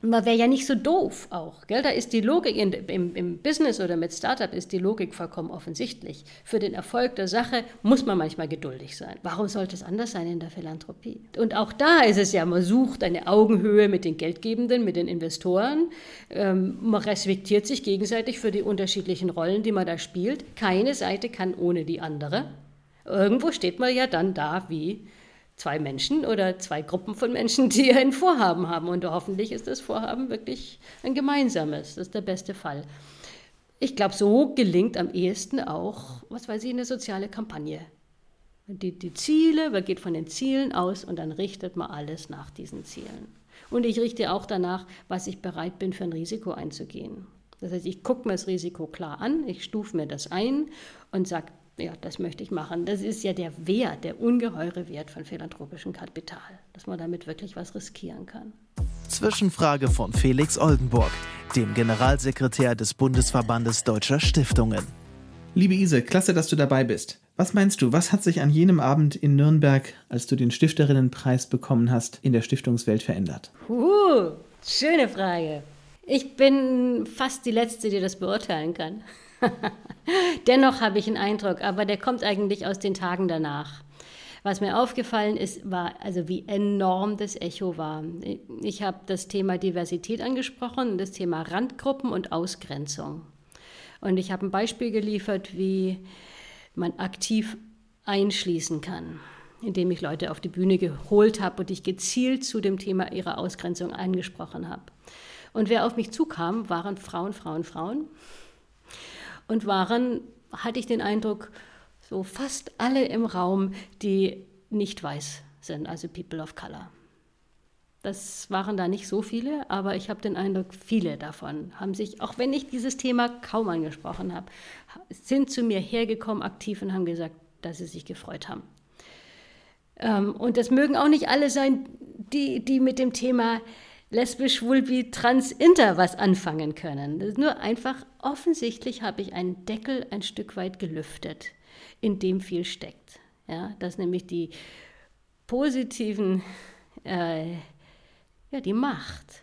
Man 0.00 0.24
wäre 0.24 0.36
ja 0.36 0.46
nicht 0.46 0.66
so 0.66 0.74
doof 0.74 1.28
auch. 1.30 1.66
Gell? 1.66 1.82
Da 1.82 1.90
ist 1.90 2.12
die 2.12 2.20
Logik 2.20 2.56
in, 2.56 2.72
im, 2.72 3.14
im 3.14 3.38
Business 3.38 3.80
oder 3.80 3.96
mit 3.96 4.12
Startup 4.12 4.52
ist 4.52 4.72
die 4.72 4.78
Logik 4.78 5.14
vollkommen 5.14 5.50
offensichtlich. 5.50 6.24
Für 6.44 6.58
den 6.58 6.74
Erfolg 6.74 7.14
der 7.16 7.28
Sache 7.28 7.64
muss 7.82 8.04
man 8.04 8.18
manchmal 8.18 8.48
geduldig 8.48 8.96
sein. 8.96 9.16
Warum 9.22 9.48
sollte 9.48 9.76
es 9.76 9.82
anders 9.82 10.12
sein 10.12 10.26
in 10.26 10.40
der 10.40 10.50
Philanthropie? 10.50 11.20
Und 11.38 11.54
auch 11.54 11.72
da 11.72 12.00
ist 12.00 12.18
es 12.18 12.32
ja, 12.32 12.44
man 12.44 12.62
sucht 12.62 13.04
eine 13.04 13.28
Augenhöhe 13.28 13.88
mit 13.88 14.04
den 14.04 14.16
Geldgebenden, 14.16 14.84
mit 14.84 14.96
den 14.96 15.06
Investoren. 15.44 15.90
Ähm, 16.30 16.78
man 16.80 17.02
respektiert 17.02 17.66
sich 17.66 17.82
gegenseitig 17.82 18.38
für 18.38 18.50
die 18.50 18.62
unterschiedlichen 18.62 19.30
Rollen, 19.30 19.62
die 19.62 19.72
man 19.72 19.86
da 19.86 19.98
spielt. 19.98 20.56
Keine 20.56 20.94
Seite 20.94 21.28
kann 21.28 21.54
ohne 21.54 21.84
die 21.84 22.00
andere. 22.00 22.50
Irgendwo 23.04 23.52
steht 23.52 23.78
man 23.78 23.94
ja 23.94 24.06
dann 24.06 24.32
da 24.34 24.66
wie 24.68 25.06
zwei 25.56 25.78
Menschen 25.78 26.24
oder 26.24 26.58
zwei 26.58 26.82
Gruppen 26.82 27.14
von 27.14 27.32
Menschen, 27.32 27.68
die 27.70 27.92
ein 27.92 28.12
Vorhaben 28.12 28.68
haben. 28.68 28.88
Und 28.88 29.04
hoffentlich 29.04 29.52
ist 29.52 29.66
das 29.66 29.80
Vorhaben 29.80 30.30
wirklich 30.30 30.78
ein 31.02 31.14
gemeinsames. 31.14 31.96
Das 31.96 32.08
ist 32.08 32.14
der 32.14 32.22
beste 32.22 32.54
Fall. 32.54 32.84
Ich 33.80 33.96
glaube, 33.96 34.14
so 34.14 34.54
gelingt 34.54 34.96
am 34.96 35.10
ehesten 35.10 35.60
auch, 35.60 36.22
was 36.30 36.48
weiß 36.48 36.64
ich, 36.64 36.70
eine 36.70 36.86
soziale 36.86 37.28
Kampagne. 37.28 37.80
Die, 38.66 38.98
die 38.98 39.12
Ziele, 39.12 39.68
man 39.68 39.84
geht 39.84 40.00
von 40.00 40.14
den 40.14 40.26
Zielen 40.26 40.72
aus 40.72 41.04
und 41.04 41.18
dann 41.18 41.32
richtet 41.32 41.76
man 41.76 41.90
alles 41.90 42.30
nach 42.30 42.50
diesen 42.50 42.86
Zielen. 42.86 43.43
Und 43.70 43.86
ich 43.86 43.98
richte 43.98 44.32
auch 44.32 44.46
danach, 44.46 44.86
was 45.08 45.26
ich 45.26 45.40
bereit 45.42 45.78
bin, 45.78 45.92
für 45.92 46.04
ein 46.04 46.12
Risiko 46.12 46.52
einzugehen. 46.52 47.26
Das 47.60 47.72
heißt, 47.72 47.86
ich 47.86 48.02
gucke 48.02 48.28
mir 48.28 48.34
das 48.34 48.46
Risiko 48.46 48.86
klar 48.86 49.20
an, 49.20 49.48
ich 49.48 49.64
stufe 49.64 49.96
mir 49.96 50.06
das 50.06 50.30
ein 50.30 50.66
und 51.12 51.26
sage, 51.26 51.46
ja, 51.76 51.92
das 52.00 52.18
möchte 52.18 52.42
ich 52.42 52.50
machen. 52.50 52.84
Das 52.84 53.00
ist 53.00 53.24
ja 53.24 53.32
der 53.32 53.52
Wert, 53.66 54.04
der 54.04 54.20
ungeheure 54.20 54.88
Wert 54.88 55.10
von 55.10 55.24
philanthropischem 55.24 55.92
Kapital, 55.92 56.38
dass 56.72 56.86
man 56.86 56.98
damit 56.98 57.26
wirklich 57.26 57.56
was 57.56 57.74
riskieren 57.74 58.26
kann. 58.26 58.52
Zwischenfrage 59.08 59.88
von 59.88 60.12
Felix 60.12 60.58
Oldenburg, 60.58 61.10
dem 61.56 61.74
Generalsekretär 61.74 62.74
des 62.74 62.94
Bundesverbandes 62.94 63.84
Deutscher 63.84 64.20
Stiftungen. 64.20 64.86
Liebe 65.54 65.74
Ise, 65.74 66.02
klasse, 66.02 66.34
dass 66.34 66.48
du 66.48 66.56
dabei 66.56 66.84
bist. 66.84 67.20
Was 67.36 67.52
meinst 67.52 67.82
du, 67.82 67.92
was 67.92 68.12
hat 68.12 68.22
sich 68.22 68.40
an 68.42 68.50
jenem 68.50 68.78
Abend 68.78 69.16
in 69.16 69.34
Nürnberg, 69.34 69.92
als 70.08 70.28
du 70.28 70.36
den 70.36 70.52
Stifterinnenpreis 70.52 71.48
bekommen 71.48 71.90
hast, 71.90 72.20
in 72.22 72.32
der 72.32 72.42
Stiftungswelt 72.42 73.02
verändert? 73.02 73.50
Uh, 73.68 74.34
schöne 74.64 75.08
Frage. 75.08 75.64
Ich 76.06 76.36
bin 76.36 77.06
fast 77.06 77.44
die 77.44 77.50
Letzte, 77.50 77.90
die 77.90 77.98
das 77.98 78.20
beurteilen 78.20 78.72
kann. 78.72 79.02
Dennoch 80.46 80.80
habe 80.80 81.00
ich 81.00 81.08
einen 81.08 81.16
Eindruck, 81.16 81.60
aber 81.60 81.84
der 81.84 81.96
kommt 81.96 82.22
eigentlich 82.22 82.66
aus 82.66 82.78
den 82.78 82.94
Tagen 82.94 83.26
danach. 83.26 83.82
Was 84.44 84.60
mir 84.60 84.78
aufgefallen 84.78 85.36
ist, 85.36 85.68
war 85.68 85.94
also 86.00 86.28
wie 86.28 86.44
enorm 86.46 87.16
das 87.16 87.34
Echo 87.34 87.76
war. 87.76 88.04
Ich 88.62 88.84
habe 88.84 89.00
das 89.06 89.26
Thema 89.26 89.58
Diversität 89.58 90.20
angesprochen, 90.20 90.98
das 90.98 91.10
Thema 91.10 91.42
Randgruppen 91.42 92.12
und 92.12 92.30
Ausgrenzung. 92.30 93.22
Und 94.00 94.18
ich 94.18 94.30
habe 94.30 94.46
ein 94.46 94.50
Beispiel 94.52 94.92
geliefert, 94.92 95.56
wie 95.56 95.98
man 96.74 96.98
aktiv 96.98 97.56
einschließen 98.04 98.80
kann, 98.80 99.20
indem 99.62 99.90
ich 99.90 100.00
Leute 100.00 100.30
auf 100.30 100.40
die 100.40 100.48
Bühne 100.48 100.78
geholt 100.78 101.40
habe 101.40 101.62
und 101.62 101.70
ich 101.70 101.82
gezielt 101.82 102.44
zu 102.44 102.60
dem 102.60 102.78
Thema 102.78 103.12
ihrer 103.12 103.38
Ausgrenzung 103.38 103.92
angesprochen 103.92 104.68
habe. 104.68 104.82
Und 105.52 105.68
wer 105.68 105.86
auf 105.86 105.96
mich 105.96 106.10
zukam, 106.10 106.68
waren 106.68 106.96
Frauen, 106.96 107.32
Frauen, 107.32 107.64
Frauen. 107.64 108.08
Und 109.46 109.66
waren, 109.66 110.20
hatte 110.52 110.80
ich 110.80 110.86
den 110.86 111.00
Eindruck, 111.00 111.50
so 112.00 112.22
fast 112.22 112.72
alle 112.78 113.06
im 113.06 113.24
Raum, 113.24 113.72
die 114.02 114.44
nicht 114.70 115.02
weiß 115.02 115.42
sind, 115.60 115.88
also 115.88 116.08
People 116.08 116.42
of 116.42 116.54
Color. 116.54 116.90
Das 118.04 118.50
waren 118.50 118.76
da 118.76 118.86
nicht 118.86 119.08
so 119.08 119.22
viele, 119.22 119.68
aber 119.70 119.96
ich 119.96 120.10
habe 120.10 120.20
den 120.20 120.36
Eindruck, 120.36 120.74
viele 120.74 121.16
davon 121.16 121.72
haben 121.80 121.94
sich, 121.94 122.20
auch 122.20 122.36
wenn 122.36 122.52
ich 122.52 122.66
dieses 122.66 122.98
Thema 122.98 123.30
kaum 123.30 123.66
angesprochen 123.70 124.34
habe, 124.34 124.44
sind 125.08 125.50
zu 125.50 125.62
mir 125.62 125.80
hergekommen, 125.80 126.42
aktiv 126.42 126.82
und 126.82 126.92
haben 126.92 127.06
gesagt, 127.06 127.34
dass 127.62 127.78
sie 127.78 127.86
sich 127.86 128.04
gefreut 128.04 128.46
haben. 128.46 128.62
Ähm, 129.96 130.36
und 130.36 130.58
das 130.58 130.70
mögen 130.70 130.96
auch 130.96 131.08
nicht 131.08 131.30
alle 131.30 131.48
sein, 131.48 131.88
die, 131.98 132.62
die 132.62 132.78
mit 132.78 132.98
dem 132.98 133.14
Thema 133.14 133.62
lesbisch, 134.10 134.56
schwul, 134.56 134.84
trans, 135.10 135.50
inter 135.50 135.96
was 135.96 136.14
anfangen 136.14 136.74
können. 136.74 137.18
Das 137.18 137.30
ist 137.30 137.38
nur 137.38 137.56
einfach, 137.56 138.04
offensichtlich 138.20 139.00
habe 139.00 139.22
ich 139.22 139.32
einen 139.32 139.64
Deckel 139.64 140.06
ein 140.10 140.20
Stück 140.20 140.58
weit 140.58 140.78
gelüftet, 140.78 141.52
in 142.02 142.18
dem 142.18 142.42
viel 142.42 142.66
steckt. 142.66 143.18
Ja, 143.48 143.74
dass 143.78 143.96
nämlich 143.96 144.26
die 144.26 144.50
positiven 145.46 146.42
äh, 147.04 147.54
ja, 148.54 148.60
die 148.60 148.72
Macht, 148.72 149.42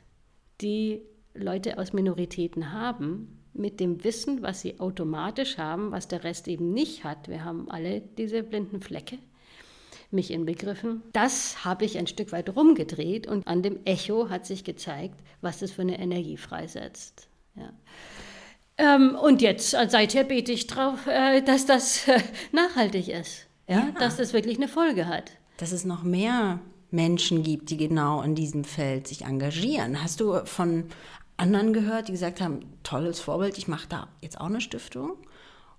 die 0.62 1.02
Leute 1.34 1.78
aus 1.78 1.92
Minoritäten 1.92 2.72
haben, 2.72 3.38
mit 3.54 3.82
dem 3.82 4.06
Wissen, 4.06 4.42
was 4.42 4.62
sie 4.62 4.80
automatisch 4.80 5.58
haben, 5.58 5.92
was 5.92 6.08
der 6.08 6.24
Rest 6.24 6.48
eben 6.48 6.72
nicht 6.74 7.04
hat. 7.04 7.28
Wir 7.28 7.44
haben 7.44 7.70
alle 7.70 8.00
diese 8.00 8.42
blinden 8.42 8.82
Flecke, 8.82 9.18
mich 10.12 10.32
inbegriffen. 10.32 11.04
Das 11.12 11.66
habe 11.66 11.84
ich 11.84 11.98
ein 11.98 12.08
Stück 12.08 12.32
weit 12.32 12.56
rumgedreht 12.56 13.28
und 13.28 13.48
an 13.48 13.62
dem 13.62 13.80
Echo 13.84 14.30
hat 14.30 14.46
sich 14.46 14.64
gezeigt, 14.64 15.20
was 15.42 15.60
das 15.60 15.72
für 15.72 15.82
eine 15.82 16.00
Energie 16.00 16.38
freisetzt. 16.38 17.28
Ja. 17.56 17.74
Ähm, 18.78 19.18
und 19.22 19.42
jetzt, 19.42 19.74
äh, 19.74 19.90
seither 19.90 20.24
bete 20.24 20.54
ich 20.54 20.68
darauf, 20.68 21.06
äh, 21.08 21.42
dass 21.42 21.66
das 21.66 22.08
äh, 22.08 22.22
nachhaltig 22.54 23.10
ist, 23.10 23.48
ja? 23.68 23.80
ja? 23.80 23.92
dass 24.00 24.16
das 24.16 24.32
wirklich 24.32 24.56
eine 24.56 24.70
Folge 24.70 25.08
hat. 25.08 25.34
Dass 25.58 25.74
es 25.74 25.84
noch 25.84 26.04
mehr 26.04 26.62
Menschen 26.92 27.44
gibt, 27.44 27.70
die 27.70 27.78
genau 27.78 28.22
in 28.22 28.36
diesem 28.36 28.64
Feld 28.64 29.08
sich 29.08 29.24
engagieren. 29.24 30.04
Hast 30.04 30.20
du 30.20 30.46
von 30.46 30.86
anderen 31.38 31.74
gehört, 31.74 32.08
die 32.08 32.12
gesagt 32.12 32.42
haben, 32.42 32.60
tolles 32.84 33.20
Vorbild, 33.20 33.58
ich 33.58 33.68
mache 33.68 33.88
da 33.90 34.08
jetzt 34.22 34.40
auch 34.40 34.46
eine 34.46 34.62
Stiftung? 34.62 35.14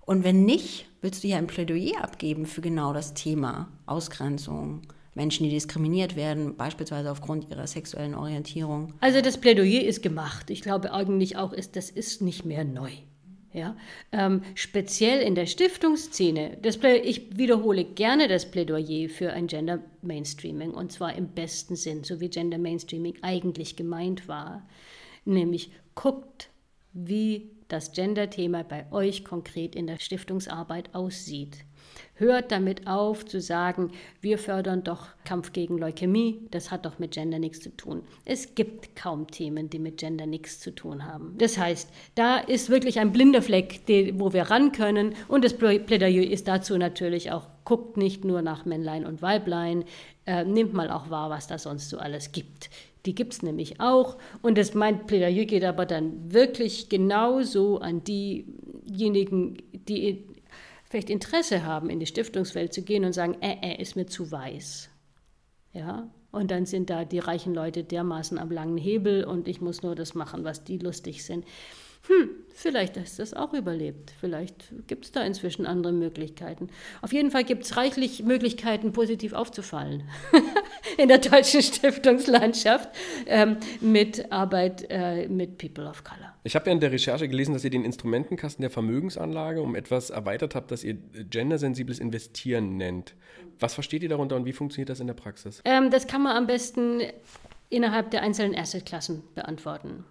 Und 0.01 0.23
wenn 0.23 0.43
nicht, 0.43 0.87
willst 1.01 1.23
du 1.23 1.27
ja 1.27 1.37
ein 1.37 1.47
Plädoyer 1.47 2.03
abgeben 2.03 2.45
für 2.45 2.61
genau 2.61 2.91
das 2.91 3.13
Thema 3.13 3.69
Ausgrenzung, 3.85 4.81
Menschen, 5.15 5.43
die 5.43 5.51
diskriminiert 5.51 6.15
werden, 6.15 6.57
beispielsweise 6.57 7.11
aufgrund 7.11 7.49
ihrer 7.49 7.67
sexuellen 7.67 8.15
Orientierung? 8.15 8.93
Also 8.99 9.21
das 9.21 9.37
Plädoyer 9.37 9.83
ist 9.83 10.01
gemacht. 10.01 10.49
Ich 10.49 10.61
glaube 10.61 10.91
eigentlich 10.91 11.37
auch, 11.37 11.53
ist, 11.53 11.75
das 11.75 11.89
ist 11.89 12.21
nicht 12.21 12.43
mehr 12.43 12.65
neu. 12.65 12.91
Ja? 13.53 13.77
Ähm, 14.11 14.41
speziell 14.55 15.21
in 15.21 15.35
der 15.35 15.45
Stiftungsszene, 15.45 16.57
das, 16.61 16.77
ich 17.03 17.37
wiederhole 17.37 17.83
gerne 17.85 18.27
das 18.27 18.49
Plädoyer 18.49 19.09
für 19.09 19.31
ein 19.31 19.47
Gender 19.47 19.79
Mainstreaming 20.01 20.71
und 20.71 20.91
zwar 20.91 21.15
im 21.15 21.29
besten 21.29 21.75
Sinn, 21.75 22.03
so 22.03 22.19
wie 22.19 22.29
Gender 22.29 22.57
Mainstreaming 22.57 23.15
eigentlich 23.21 23.75
gemeint 23.75 24.27
war. 24.27 24.67
Nämlich 25.25 25.71
guckt, 25.95 26.49
wie 26.93 27.51
das 27.67 27.91
Gender-Thema 27.91 28.63
bei 28.63 28.91
euch 28.91 29.23
konkret 29.23 29.75
in 29.75 29.87
der 29.87 29.99
Stiftungsarbeit 29.99 30.93
aussieht. 30.93 31.57
Hört 32.15 32.51
damit 32.51 32.85
auf 32.85 33.25
zu 33.25 33.41
sagen, 33.41 33.91
wir 34.21 34.37
fördern 34.37 34.83
doch 34.83 35.07
Kampf 35.25 35.51
gegen 35.51 35.79
Leukämie, 35.79 36.47
das 36.51 36.69
hat 36.69 36.85
doch 36.85 36.99
mit 36.99 37.11
Gender 37.11 37.39
nichts 37.39 37.61
zu 37.61 37.75
tun. 37.75 38.03
Es 38.23 38.53
gibt 38.53 38.95
kaum 38.95 39.25
Themen, 39.27 39.69
die 39.71 39.79
mit 39.79 39.97
Gender 39.97 40.27
nichts 40.27 40.59
zu 40.59 40.75
tun 40.75 41.05
haben. 41.05 41.33
Das 41.39 41.57
heißt, 41.57 41.89
da 42.13 42.37
ist 42.37 42.69
wirklich 42.69 42.99
ein 42.99 43.11
blinder 43.11 43.41
Fleck, 43.41 43.81
wo 44.13 44.31
wir 44.31 44.43
ran 44.43 44.71
können 44.71 45.15
und 45.27 45.43
das 45.43 45.55
Plädoyer 45.55 46.29
ist 46.29 46.47
dazu 46.47 46.77
natürlich 46.77 47.31
auch, 47.31 47.47
guckt 47.65 47.97
nicht 47.97 48.23
nur 48.25 48.43
nach 48.43 48.65
Männlein 48.65 49.07
und 49.07 49.23
Weiblein, 49.23 49.83
äh, 50.27 50.43
nimmt 50.45 50.73
mal 50.73 50.91
auch 50.91 51.09
wahr, 51.09 51.31
was 51.31 51.47
da 51.47 51.57
sonst 51.57 51.89
so 51.89 51.97
alles 51.97 52.31
gibt. 52.31 52.69
Die 53.05 53.15
gibt 53.15 53.33
es 53.33 53.41
nämlich 53.41 53.81
auch. 53.81 54.17
Und 54.41 54.57
das 54.57 54.73
mein 54.73 55.05
Plädoyer 55.05 55.45
geht 55.45 55.65
aber 55.65 55.85
dann 55.85 56.31
wirklich 56.31 56.89
genauso 56.89 57.79
an 57.79 58.03
diejenigen, 58.03 59.57
die 59.73 60.25
vielleicht 60.93 61.09
Interesse 61.09 61.63
haben, 61.63 61.89
in 61.89 61.99
die 61.99 62.05
Stiftungswelt 62.05 62.71
zu 62.71 62.83
gehen 62.83 63.03
und 63.03 63.13
sagen, 63.13 63.41
äh, 63.41 63.57
äh, 63.63 63.81
ist 63.81 63.95
mir 63.95 64.05
zu 64.05 64.31
weiß. 64.31 64.89
Ja, 65.71 66.07
und 66.31 66.51
dann 66.51 66.67
sind 66.67 66.91
da 66.91 67.03
die 67.03 67.17
reichen 67.17 67.55
Leute 67.55 67.83
dermaßen 67.83 68.37
am 68.37 68.51
langen 68.51 68.77
Hebel 68.77 69.23
und 69.23 69.47
ich 69.47 69.59
muss 69.59 69.81
nur 69.81 69.95
das 69.95 70.13
machen, 70.13 70.43
was 70.43 70.63
die 70.63 70.77
lustig 70.77 71.23
sind 71.23 71.45
hm, 72.07 72.29
vielleicht 72.53 72.97
ist 72.97 73.19
das 73.19 73.33
auch 73.33 73.53
überlebt. 73.53 74.13
Vielleicht 74.19 74.73
gibt 74.87 75.05
es 75.05 75.11
da 75.13 75.23
inzwischen 75.23 75.65
andere 75.65 75.93
Möglichkeiten. 75.93 76.67
Auf 77.01 77.13
jeden 77.13 77.31
Fall 77.31 77.45
gibt 77.45 77.63
es 77.63 77.77
reichlich 77.77 78.23
Möglichkeiten, 78.23 78.91
positiv 78.91 79.31
aufzufallen 79.31 80.03
in 80.97 81.07
der 81.07 81.19
deutschen 81.19 81.61
Stiftungslandschaft 81.61 82.89
ähm, 83.25 83.57
mit 83.79 84.33
Arbeit 84.33 84.85
äh, 84.89 85.29
mit 85.29 85.57
People 85.57 85.87
of 85.87 86.03
Color. 86.03 86.33
Ich 86.43 86.55
habe 86.55 86.65
ja 86.65 86.73
in 86.73 86.81
der 86.81 86.91
Recherche 86.91 87.29
gelesen, 87.29 87.53
dass 87.53 87.63
ihr 87.63 87.69
den 87.69 87.85
Instrumentenkasten 87.85 88.61
der 88.61 88.69
Vermögensanlage 88.69 89.61
um 89.61 89.75
etwas 89.75 90.09
erweitert 90.09 90.55
habt, 90.55 90.71
das 90.71 90.83
ihr 90.83 90.95
gendersensibles 90.95 91.99
Investieren 91.99 92.75
nennt. 92.75 93.15
Was 93.59 93.75
versteht 93.75 94.03
ihr 94.03 94.09
darunter 94.09 94.35
und 94.35 94.43
wie 94.43 94.51
funktioniert 94.51 94.89
das 94.89 94.99
in 94.99 95.07
der 95.07 95.13
Praxis? 95.13 95.61
Ähm, 95.63 95.89
das 95.89 96.05
kann 96.05 96.21
man 96.21 96.35
am 96.35 96.47
besten 96.47 97.01
innerhalb 97.69 98.11
der 98.11 98.23
einzelnen 98.23 98.55
Assetklassen 98.55 99.23
beantworten. 99.35 100.03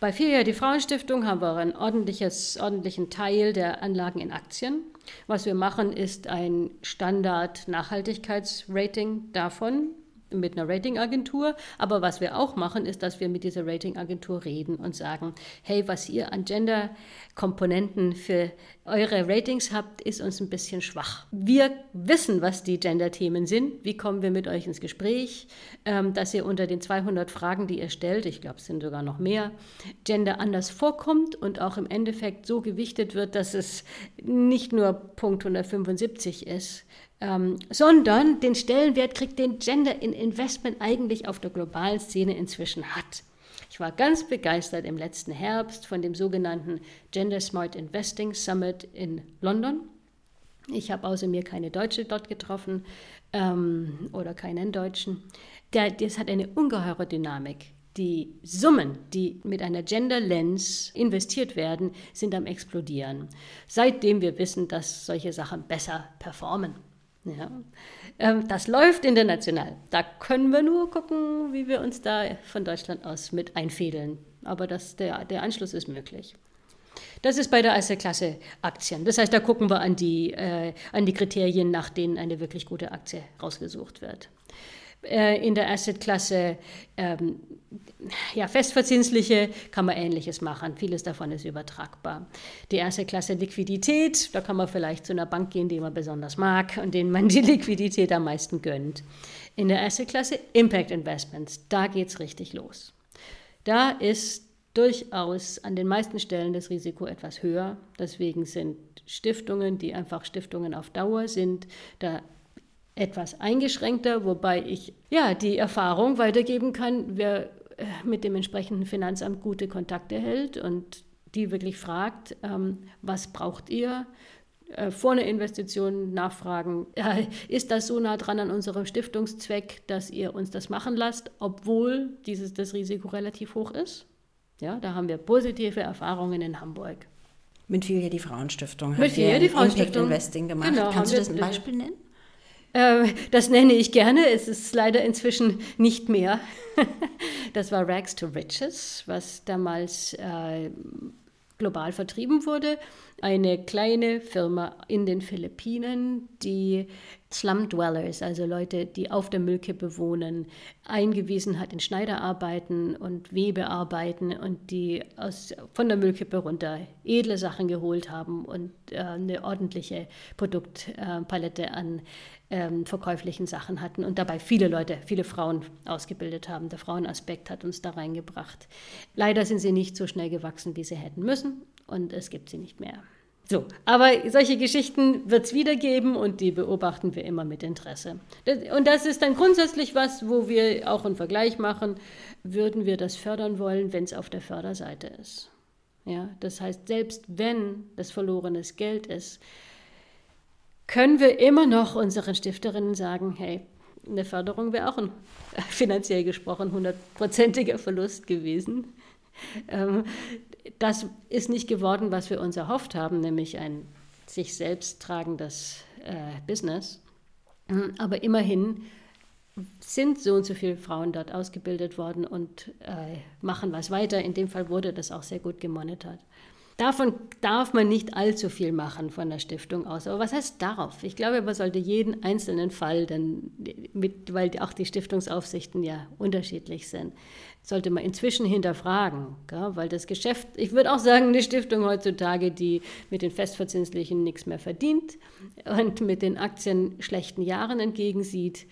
Bei 0.00 0.12
FIA, 0.12 0.44
die 0.44 0.52
Frauenstiftung, 0.52 1.26
haben 1.26 1.40
wir 1.40 1.56
einen 1.56 1.74
ordentlichen 1.74 3.10
Teil 3.10 3.52
der 3.52 3.82
Anlagen 3.82 4.20
in 4.20 4.30
Aktien. 4.32 4.82
Was 5.26 5.46
wir 5.46 5.54
machen, 5.54 5.92
ist 5.92 6.26
ein 6.26 6.70
Standard-Nachhaltigkeitsrating 6.82 9.32
davon 9.32 9.90
mit 10.30 10.58
einer 10.58 10.68
Ratingagentur. 10.68 11.56
Aber 11.78 12.02
was 12.02 12.20
wir 12.20 12.36
auch 12.36 12.56
machen, 12.56 12.84
ist, 12.86 13.02
dass 13.02 13.20
wir 13.20 13.28
mit 13.28 13.44
dieser 13.44 13.66
Ratingagentur 13.66 14.44
reden 14.44 14.76
und 14.76 14.96
sagen, 14.96 15.34
hey, 15.62 15.86
was 15.88 16.08
ihr 16.08 16.32
an 16.32 16.44
Gender-Komponenten 16.44 18.14
für 18.14 18.50
eure 18.86 19.28
Ratings 19.28 19.72
habt, 19.72 20.00
ist 20.00 20.20
uns 20.20 20.40
ein 20.40 20.48
bisschen 20.48 20.80
schwach. 20.80 21.26
Wir 21.30 21.72
wissen, 21.92 22.40
was 22.42 22.62
die 22.62 22.78
Gender-Themen 22.78 23.46
sind. 23.46 23.84
Wie 23.84 23.96
kommen 23.96 24.22
wir 24.22 24.30
mit 24.30 24.48
euch 24.48 24.66
ins 24.66 24.80
Gespräch? 24.80 25.48
Ähm, 25.84 26.14
dass 26.14 26.34
ihr 26.34 26.44
unter 26.44 26.66
den 26.66 26.80
200 26.80 27.30
Fragen, 27.30 27.66
die 27.66 27.80
ihr 27.80 27.90
stellt, 27.90 28.26
ich 28.26 28.40
glaube, 28.40 28.58
es 28.58 28.66
sind 28.66 28.82
sogar 28.82 29.02
noch 29.02 29.18
mehr, 29.18 29.52
Gender 30.04 30.40
anders 30.40 30.70
vorkommt 30.70 31.34
und 31.34 31.60
auch 31.60 31.76
im 31.76 31.86
Endeffekt 31.86 32.46
so 32.46 32.60
gewichtet 32.60 33.14
wird, 33.14 33.34
dass 33.34 33.54
es 33.54 33.84
nicht 34.22 34.72
nur 34.72 34.92
Punkt 34.92 35.44
175 35.44 36.46
ist, 36.46 36.84
ähm, 37.20 37.58
sondern 37.70 38.40
den 38.40 38.54
Stellenwert 38.54 39.14
kriegt 39.14 39.38
den 39.38 39.58
Gender 39.58 40.02
in 40.02 40.12
Investment 40.12 40.76
eigentlich 40.80 41.28
auf 41.28 41.40
der 41.40 41.50
globalen 41.50 42.00
Szene 42.00 42.36
inzwischen 42.36 42.84
hat. 42.94 43.22
Ich 43.76 43.80
war 43.80 43.92
ganz 43.92 44.26
begeistert 44.26 44.86
im 44.86 44.96
letzten 44.96 45.32
Herbst 45.32 45.86
von 45.86 46.00
dem 46.00 46.14
sogenannten 46.14 46.80
Gender 47.10 47.40
Smart 47.40 47.76
Investing 47.76 48.32
Summit 48.32 48.84
in 48.94 49.20
London. 49.42 49.82
Ich 50.68 50.90
habe 50.90 51.06
außer 51.06 51.26
mir 51.26 51.42
keine 51.42 51.70
Deutsche 51.70 52.06
dort 52.06 52.26
getroffen 52.26 52.86
ähm, 53.34 54.08
oder 54.14 54.32
keinen 54.32 54.72
Deutschen. 54.72 55.22
Der, 55.74 55.90
das 55.90 56.18
hat 56.18 56.30
eine 56.30 56.48
ungeheure 56.54 57.06
Dynamik. 57.06 57.66
Die 57.98 58.32
Summen, 58.42 58.96
die 59.12 59.42
mit 59.44 59.60
einer 59.60 59.82
Gender 59.82 60.20
Lens 60.20 60.88
investiert 60.94 61.54
werden, 61.54 61.90
sind 62.14 62.34
am 62.34 62.46
explodieren. 62.46 63.28
Seitdem 63.68 64.22
wir 64.22 64.38
wissen, 64.38 64.68
dass 64.68 65.04
solche 65.04 65.34
Sachen 65.34 65.64
besser 65.64 66.08
performen. 66.18 66.76
Ja. 67.26 67.50
Ähm, 68.18 68.46
das 68.48 68.68
läuft 68.68 69.04
international. 69.04 69.76
Da 69.90 70.02
können 70.02 70.50
wir 70.50 70.62
nur 70.62 70.90
gucken, 70.90 71.52
wie 71.52 71.66
wir 71.66 71.80
uns 71.80 72.00
da 72.00 72.24
von 72.44 72.64
Deutschland 72.64 73.04
aus 73.04 73.32
mit 73.32 73.56
einfädeln. 73.56 74.18
Aber 74.44 74.66
das, 74.66 74.96
der, 74.96 75.24
der 75.24 75.42
Anschluss 75.42 75.74
ist 75.74 75.88
möglich. 75.88 76.34
Das 77.22 77.38
ist 77.38 77.50
bei 77.50 77.62
der 77.62 77.74
Asset-Klasse 77.74 78.36
Aktien. 78.62 79.04
Das 79.04 79.18
heißt, 79.18 79.32
da 79.32 79.40
gucken 79.40 79.68
wir 79.68 79.80
an 79.80 79.96
die, 79.96 80.32
äh, 80.32 80.72
an 80.92 81.06
die 81.06 81.12
Kriterien, 81.12 81.70
nach 81.70 81.90
denen 81.90 82.18
eine 82.18 82.40
wirklich 82.40 82.66
gute 82.66 82.92
Aktie 82.92 83.22
rausgesucht 83.42 84.00
wird. 84.02 84.28
Äh, 85.08 85.46
in 85.46 85.54
der 85.54 85.70
Asset-Klasse 85.70 86.56
ähm, 86.96 87.40
ja, 88.34 88.48
festverzinsliche 88.48 89.50
kann 89.70 89.84
man 89.84 89.96
Ähnliches 89.96 90.40
machen. 90.40 90.76
Vieles 90.76 91.02
davon 91.02 91.30
ist 91.32 91.44
übertragbar. 91.44 92.26
Die 92.70 92.76
erste 92.76 93.04
Klasse 93.04 93.34
Liquidität, 93.34 94.34
da 94.34 94.40
kann 94.40 94.56
man 94.56 94.68
vielleicht 94.68 95.06
zu 95.06 95.12
einer 95.12 95.26
Bank 95.26 95.50
gehen, 95.50 95.68
die 95.68 95.80
man 95.80 95.94
besonders 95.94 96.36
mag 96.36 96.78
und 96.82 96.94
denen 96.94 97.10
man 97.10 97.28
die 97.28 97.40
Liquidität 97.52 98.12
am 98.12 98.24
meisten 98.24 98.62
gönnt. 98.62 99.02
In 99.54 99.68
der 99.68 99.80
ersten 99.80 100.06
Klasse 100.06 100.38
Impact 100.52 100.90
Investments, 100.90 101.66
da 101.68 101.86
geht 101.86 102.08
es 102.08 102.20
richtig 102.20 102.52
los. 102.52 102.92
Da 103.64 103.90
ist 103.90 104.44
durchaus 104.74 105.58
an 105.64 105.74
den 105.74 105.86
meisten 105.86 106.18
Stellen 106.18 106.52
das 106.52 106.70
Risiko 106.70 107.06
etwas 107.06 107.42
höher. 107.42 107.76
Deswegen 107.98 108.44
sind 108.44 108.76
Stiftungen, 109.06 109.78
die 109.78 109.94
einfach 109.94 110.24
Stiftungen 110.24 110.74
auf 110.74 110.90
Dauer 110.90 111.28
sind, 111.28 111.66
da 111.98 112.22
etwas 112.96 113.40
eingeschränkter, 113.40 114.24
wobei 114.24 114.62
ich 114.62 114.94
ja 115.10 115.34
die 115.34 115.58
Erfahrung 115.58 116.18
weitergeben 116.18 116.72
kann, 116.72 117.16
wer 117.16 117.50
äh, 117.76 117.84
mit 118.04 118.24
dem 118.24 118.34
entsprechenden 118.34 118.86
Finanzamt 118.86 119.42
gute 119.42 119.68
Kontakte 119.68 120.18
hält 120.18 120.56
und 120.56 121.04
die 121.34 121.50
wirklich 121.50 121.76
fragt, 121.76 122.36
ähm, 122.42 122.78
was 123.02 123.28
braucht 123.28 123.68
ihr? 123.68 124.06
Äh, 124.70 124.90
vor 124.90 125.12
einer 125.12 125.24
Investition 125.24 126.14
nachfragen, 126.14 126.86
äh, 126.94 127.26
ist 127.48 127.70
das 127.70 127.86
so 127.86 128.00
nah 128.00 128.16
dran 128.16 128.40
an 128.40 128.50
unserem 128.50 128.86
Stiftungszweck, 128.86 129.86
dass 129.86 130.10
ihr 130.10 130.34
uns 130.34 130.50
das 130.50 130.70
machen 130.70 130.96
lasst, 130.96 131.30
obwohl 131.38 132.16
dieses, 132.24 132.54
das 132.54 132.72
Risiko 132.72 133.08
relativ 133.08 133.54
hoch 133.54 133.72
ist? 133.72 134.06
Ja, 134.60 134.80
da 134.80 134.94
haben 134.94 135.08
wir 135.08 135.18
positive 135.18 135.80
Erfahrungen 135.80 136.40
in 136.40 136.60
Hamburg. 136.62 137.06
Mit 137.68 137.84
Filia 137.84 138.08
die 138.08 138.18
Frauenstiftung. 138.18 138.96
Mit 138.96 139.12
Filia 139.12 139.38
die 139.38 139.50
Frauenstiftung. 139.50 140.04
Impact 140.04 140.14
Investing 140.14 140.48
gemacht. 140.48 140.70
Genau, 140.70 140.90
Kannst 140.90 141.12
du 141.12 141.18
das 141.18 141.28
ein 141.28 141.36
Beispiel 141.36 141.76
nennen? 141.76 142.05
Äh, 142.76 143.14
das 143.30 143.48
nenne 143.48 143.72
ich 143.72 143.90
gerne. 143.90 144.28
Es 144.28 144.48
ist 144.48 144.74
leider 144.74 145.02
inzwischen 145.02 145.60
nicht 145.78 146.08
mehr. 146.08 146.40
Das 147.54 147.72
war 147.72 147.88
Rags 147.88 148.14
to 148.14 148.26
Riches, 148.26 149.02
was 149.06 149.42
damals 149.46 150.12
äh, 150.12 150.70
global 151.56 151.90
vertrieben 151.90 152.44
wurde. 152.44 152.78
Eine 153.22 153.64
kleine 153.64 154.20
Firma 154.20 154.76
in 154.88 155.06
den 155.06 155.22
Philippinen, 155.22 156.28
die 156.42 156.86
Slum 157.36 157.68
Dwellers, 157.68 158.22
also 158.22 158.46
Leute, 158.46 158.86
die 158.86 159.10
auf 159.10 159.28
der 159.28 159.40
Müllkippe 159.40 159.98
wohnen, 159.98 160.46
eingewiesen 160.84 161.60
hat 161.60 161.72
in 161.72 161.80
Schneiderarbeiten 161.80 162.96
und 162.96 163.34
Webearbeiten 163.34 164.32
und 164.32 164.70
die 164.70 165.04
aus, 165.16 165.54
von 165.74 165.88
der 165.88 165.98
Müllkippe 165.98 166.38
runter 166.38 166.80
edle 167.04 167.36
Sachen 167.36 167.68
geholt 167.68 168.10
haben 168.10 168.46
und 168.46 168.72
äh, 168.90 168.98
eine 168.98 169.44
ordentliche 169.44 170.08
Produktpalette 170.38 171.72
an 171.72 172.00
ähm, 172.48 172.86
verkäuflichen 172.86 173.46
Sachen 173.46 173.82
hatten 173.82 174.04
und 174.04 174.18
dabei 174.18 174.38
viele 174.38 174.68
Leute, 174.68 174.98
viele 175.04 175.24
Frauen 175.24 175.60
ausgebildet 175.84 176.48
haben. 176.48 176.70
Der 176.70 176.78
Frauenaspekt 176.78 177.50
hat 177.50 177.64
uns 177.64 177.82
da 177.82 177.90
reingebracht. 177.90 178.66
Leider 179.14 179.44
sind 179.44 179.58
sie 179.58 179.72
nicht 179.72 179.96
so 179.96 180.06
schnell 180.06 180.30
gewachsen, 180.30 180.74
wie 180.74 180.84
sie 180.84 180.96
hätten 180.96 181.22
müssen 181.22 181.62
und 181.86 182.14
es 182.14 182.30
gibt 182.30 182.48
sie 182.48 182.58
nicht 182.58 182.80
mehr. 182.80 183.02
So, 183.48 183.64
aber 183.84 184.28
solche 184.28 184.56
Geschichten 184.56 185.30
wird 185.30 185.46
es 185.46 185.54
wieder 185.54 185.76
geben 185.76 186.16
und 186.16 186.40
die 186.40 186.50
beobachten 186.50 187.14
wir 187.14 187.24
immer 187.24 187.44
mit 187.44 187.62
Interesse. 187.62 188.18
Und 188.76 188.86
das 188.88 189.06
ist 189.06 189.22
dann 189.22 189.36
grundsätzlich 189.36 189.94
was, 189.94 190.28
wo 190.28 190.48
wir 190.48 190.90
auch 190.92 191.04
einen 191.04 191.14
Vergleich 191.14 191.58
machen. 191.58 191.94
Würden 192.42 192.86
wir 192.86 192.96
das 192.96 193.14
fördern 193.14 193.60
wollen, 193.60 193.92
wenn 193.92 194.02
es 194.02 194.14
auf 194.14 194.30
der 194.30 194.40
Förderseite 194.40 195.06
ist? 195.06 195.50
Ja, 196.04 196.28
das 196.40 196.60
heißt, 196.60 196.88
selbst 196.88 197.24
wenn 197.28 197.84
das 197.94 198.10
verlorenes 198.10 198.76
Geld 198.76 199.06
ist, 199.06 199.40
können 200.88 201.20
wir 201.20 201.38
immer 201.38 201.66
noch 201.66 201.94
unseren 201.94 202.34
Stifterinnen 202.34 202.94
sagen, 202.94 203.34
hey, 203.36 203.66
eine 204.08 204.24
Förderung 204.24 204.72
wäre 204.72 204.88
auch 204.88 204.98
ein 204.98 205.12
finanziell 205.68 206.24
gesprochen 206.24 206.72
hundertprozentiger 206.72 207.78
Verlust 207.78 208.26
gewesen. 208.26 208.92
Ähm, 209.68 210.04
das 210.78 211.06
ist 211.28 211.48
nicht 211.48 211.68
geworden, 211.68 212.10
was 212.10 212.30
wir 212.30 212.40
uns 212.40 212.56
erhofft 212.56 212.94
haben, 212.94 213.20
nämlich 213.20 213.58
ein 213.58 213.86
sich 214.26 214.56
selbst 214.56 215.00
tragendes 215.00 215.84
äh, 216.04 216.40
Business. 216.46 217.00
Aber 217.98 218.22
immerhin 218.22 218.82
sind 219.80 220.20
so 220.20 220.34
und 220.34 220.44
so 220.44 220.54
viele 220.54 220.76
Frauen 220.76 221.12
dort 221.12 221.32
ausgebildet 221.32 221.96
worden 221.96 222.26
und 222.26 222.72
äh, 222.80 223.16
machen 223.40 223.72
was 223.72 223.90
weiter. 223.90 224.22
In 224.22 224.34
dem 224.34 224.48
Fall 224.48 224.68
wurde 224.68 224.92
das 224.92 225.10
auch 225.10 225.22
sehr 225.22 225.38
gut 225.38 225.60
gemonitort. 225.60 226.18
Davon 226.76 227.14
darf 227.40 227.72
man 227.72 227.88
nicht 227.88 228.14
allzu 228.14 228.50
viel 228.50 228.70
machen 228.70 229.08
von 229.08 229.30
der 229.30 229.38
Stiftung 229.38 229.86
aus. 229.86 230.06
Aber 230.06 230.18
was 230.18 230.34
heißt 230.34 230.60
darauf? 230.60 231.02
Ich 231.04 231.16
glaube, 231.16 231.40
man 231.40 231.54
sollte 231.54 231.78
jeden 231.78 232.22
einzelnen 232.22 232.70
Fall 232.70 233.06
dann, 233.06 233.50
mit, 233.94 234.34
weil 234.34 234.50
auch 234.60 234.74
die 234.74 234.84
Stiftungsaufsichten 234.84 235.82
ja 235.82 236.06
unterschiedlich 236.18 236.88
sind, 236.88 237.14
sollte 237.66 237.90
man 237.90 238.04
inzwischen 238.04 238.46
hinterfragen. 238.46 239.34
Weil 239.50 239.88
das 239.88 240.06
Geschäft, 240.06 240.46
ich 240.54 240.70
würde 240.70 240.92
auch 240.92 241.00
sagen, 241.00 241.26
eine 241.26 241.42
Stiftung 241.42 241.84
heutzutage, 241.84 242.52
die 242.52 242.80
mit 243.10 243.22
den 243.22 243.32
Festverzinslichen 243.32 244.22
nichts 244.22 244.46
mehr 244.46 244.60
verdient 244.60 245.18
und 245.64 246.00
mit 246.00 246.22
den 246.22 246.38
Aktien 246.38 246.94
schlechten 247.00 247.42
Jahren 247.42 247.80
entgegensieht, 247.80 248.66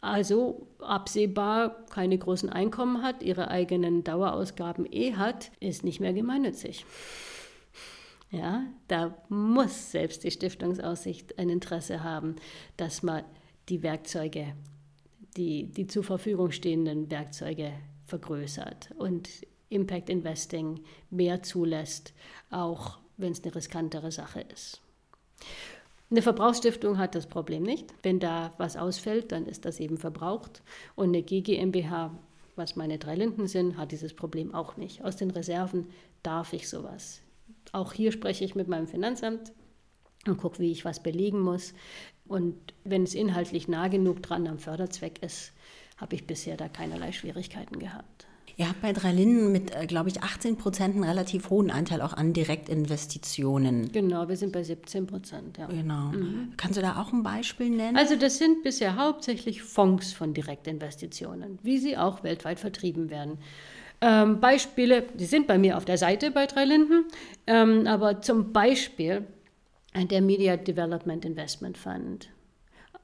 also 0.00 0.68
absehbar 0.78 1.86
keine 1.90 2.16
großen 2.16 2.48
Einkommen 2.48 3.02
hat, 3.02 3.24
ihre 3.24 3.48
eigenen 3.48 4.04
Dauerausgaben 4.04 4.86
eh 4.92 5.14
hat, 5.14 5.50
ist 5.58 5.82
nicht 5.82 5.98
mehr 5.98 6.12
gemeinnützig. 6.12 6.86
Ja, 8.30 8.62
da 8.86 9.16
muss 9.28 9.90
selbst 9.90 10.22
die 10.22 10.30
Stiftungsaussicht 10.30 11.36
ein 11.40 11.48
Interesse 11.48 12.04
haben, 12.04 12.36
dass 12.76 13.02
man 13.02 13.24
die 13.68 13.82
Werkzeuge, 13.82 14.54
die, 15.36 15.66
die 15.66 15.88
zur 15.88 16.04
Verfügung 16.04 16.52
stehenden 16.52 17.10
Werkzeuge 17.10 17.72
vergrößert 18.06 18.90
und 18.96 19.28
Impact 19.68 20.08
Investing 20.10 20.80
mehr 21.10 21.42
zulässt, 21.42 22.14
auch 22.50 22.98
wenn 23.16 23.32
es 23.32 23.42
eine 23.42 23.54
riskantere 23.54 24.12
Sache 24.12 24.40
ist. 24.52 24.80
Eine 26.10 26.22
Verbrauchsstiftung 26.22 26.98
hat 26.98 27.16
das 27.16 27.26
Problem 27.26 27.64
nicht. 27.64 27.92
Wenn 28.02 28.20
da 28.20 28.52
was 28.58 28.76
ausfällt, 28.76 29.32
dann 29.32 29.46
ist 29.46 29.64
das 29.64 29.80
eben 29.80 29.98
verbraucht. 29.98 30.62
Und 30.94 31.08
eine 31.08 31.22
GGMBH, 31.22 32.16
was 32.54 32.76
meine 32.76 32.98
drei 32.98 33.16
Linden 33.16 33.48
sind, 33.48 33.76
hat 33.76 33.90
dieses 33.90 34.14
Problem 34.14 34.54
auch 34.54 34.76
nicht. 34.76 35.04
Aus 35.04 35.16
den 35.16 35.32
Reserven 35.32 35.88
darf 36.22 36.52
ich 36.52 36.68
sowas 36.68 37.22
auch 37.72 37.92
hier 37.92 38.12
spreche 38.12 38.44
ich 38.44 38.54
mit 38.54 38.68
meinem 38.68 38.86
Finanzamt 38.86 39.52
und 40.26 40.38
gucke, 40.38 40.58
wie 40.58 40.72
ich 40.72 40.84
was 40.84 41.02
belegen 41.02 41.40
muss. 41.40 41.74
Und 42.26 42.56
wenn 42.84 43.04
es 43.04 43.14
inhaltlich 43.14 43.68
nah 43.68 43.88
genug 43.88 44.22
dran 44.22 44.46
am 44.48 44.58
Förderzweck 44.58 45.22
ist, 45.22 45.52
habe 45.96 46.14
ich 46.14 46.26
bisher 46.26 46.56
da 46.56 46.68
keinerlei 46.68 47.12
Schwierigkeiten 47.12 47.78
gehabt. 47.78 48.26
Ihr 48.58 48.70
habt 48.70 48.80
bei 48.80 48.94
drei 48.94 49.12
Linden 49.12 49.52
mit, 49.52 49.74
äh, 49.74 49.86
glaube 49.86 50.08
ich, 50.08 50.22
18 50.22 50.56
Prozent 50.56 50.94
einen 50.94 51.04
relativ 51.04 51.50
hohen 51.50 51.70
Anteil 51.70 52.00
auch 52.00 52.14
an 52.14 52.32
Direktinvestitionen. 52.32 53.92
Genau, 53.92 54.28
wir 54.28 54.36
sind 54.36 54.52
bei 54.52 54.62
17 54.62 55.06
Prozent. 55.06 55.58
Ja. 55.58 55.66
Genau. 55.66 56.10
Mhm. 56.12 56.54
Kannst 56.56 56.78
du 56.78 56.80
da 56.80 57.00
auch 57.00 57.12
ein 57.12 57.22
Beispiel 57.22 57.68
nennen? 57.68 57.98
Also 57.98 58.16
das 58.16 58.38
sind 58.38 58.62
bisher 58.62 58.96
hauptsächlich 58.96 59.62
Fonds 59.62 60.14
von 60.14 60.32
Direktinvestitionen, 60.32 61.58
wie 61.62 61.76
sie 61.76 61.98
auch 61.98 62.22
weltweit 62.22 62.58
vertrieben 62.58 63.10
werden. 63.10 63.38
Ähm, 64.00 64.40
Beispiele, 64.40 65.02
die 65.02 65.26
sind 65.26 65.46
bei 65.46 65.58
mir 65.58 65.76
auf 65.76 65.84
der 65.84 65.98
Seite 65.98 66.30
bei 66.30 66.46
Drei 66.46 66.64
Linden, 66.64 67.04
ähm, 67.46 67.86
aber 67.86 68.22
zum 68.22 68.52
Beispiel 68.52 69.26
der 69.94 70.20
Media 70.20 70.56
Development 70.56 71.24
Investment 71.24 71.78
Fund, 71.78 72.28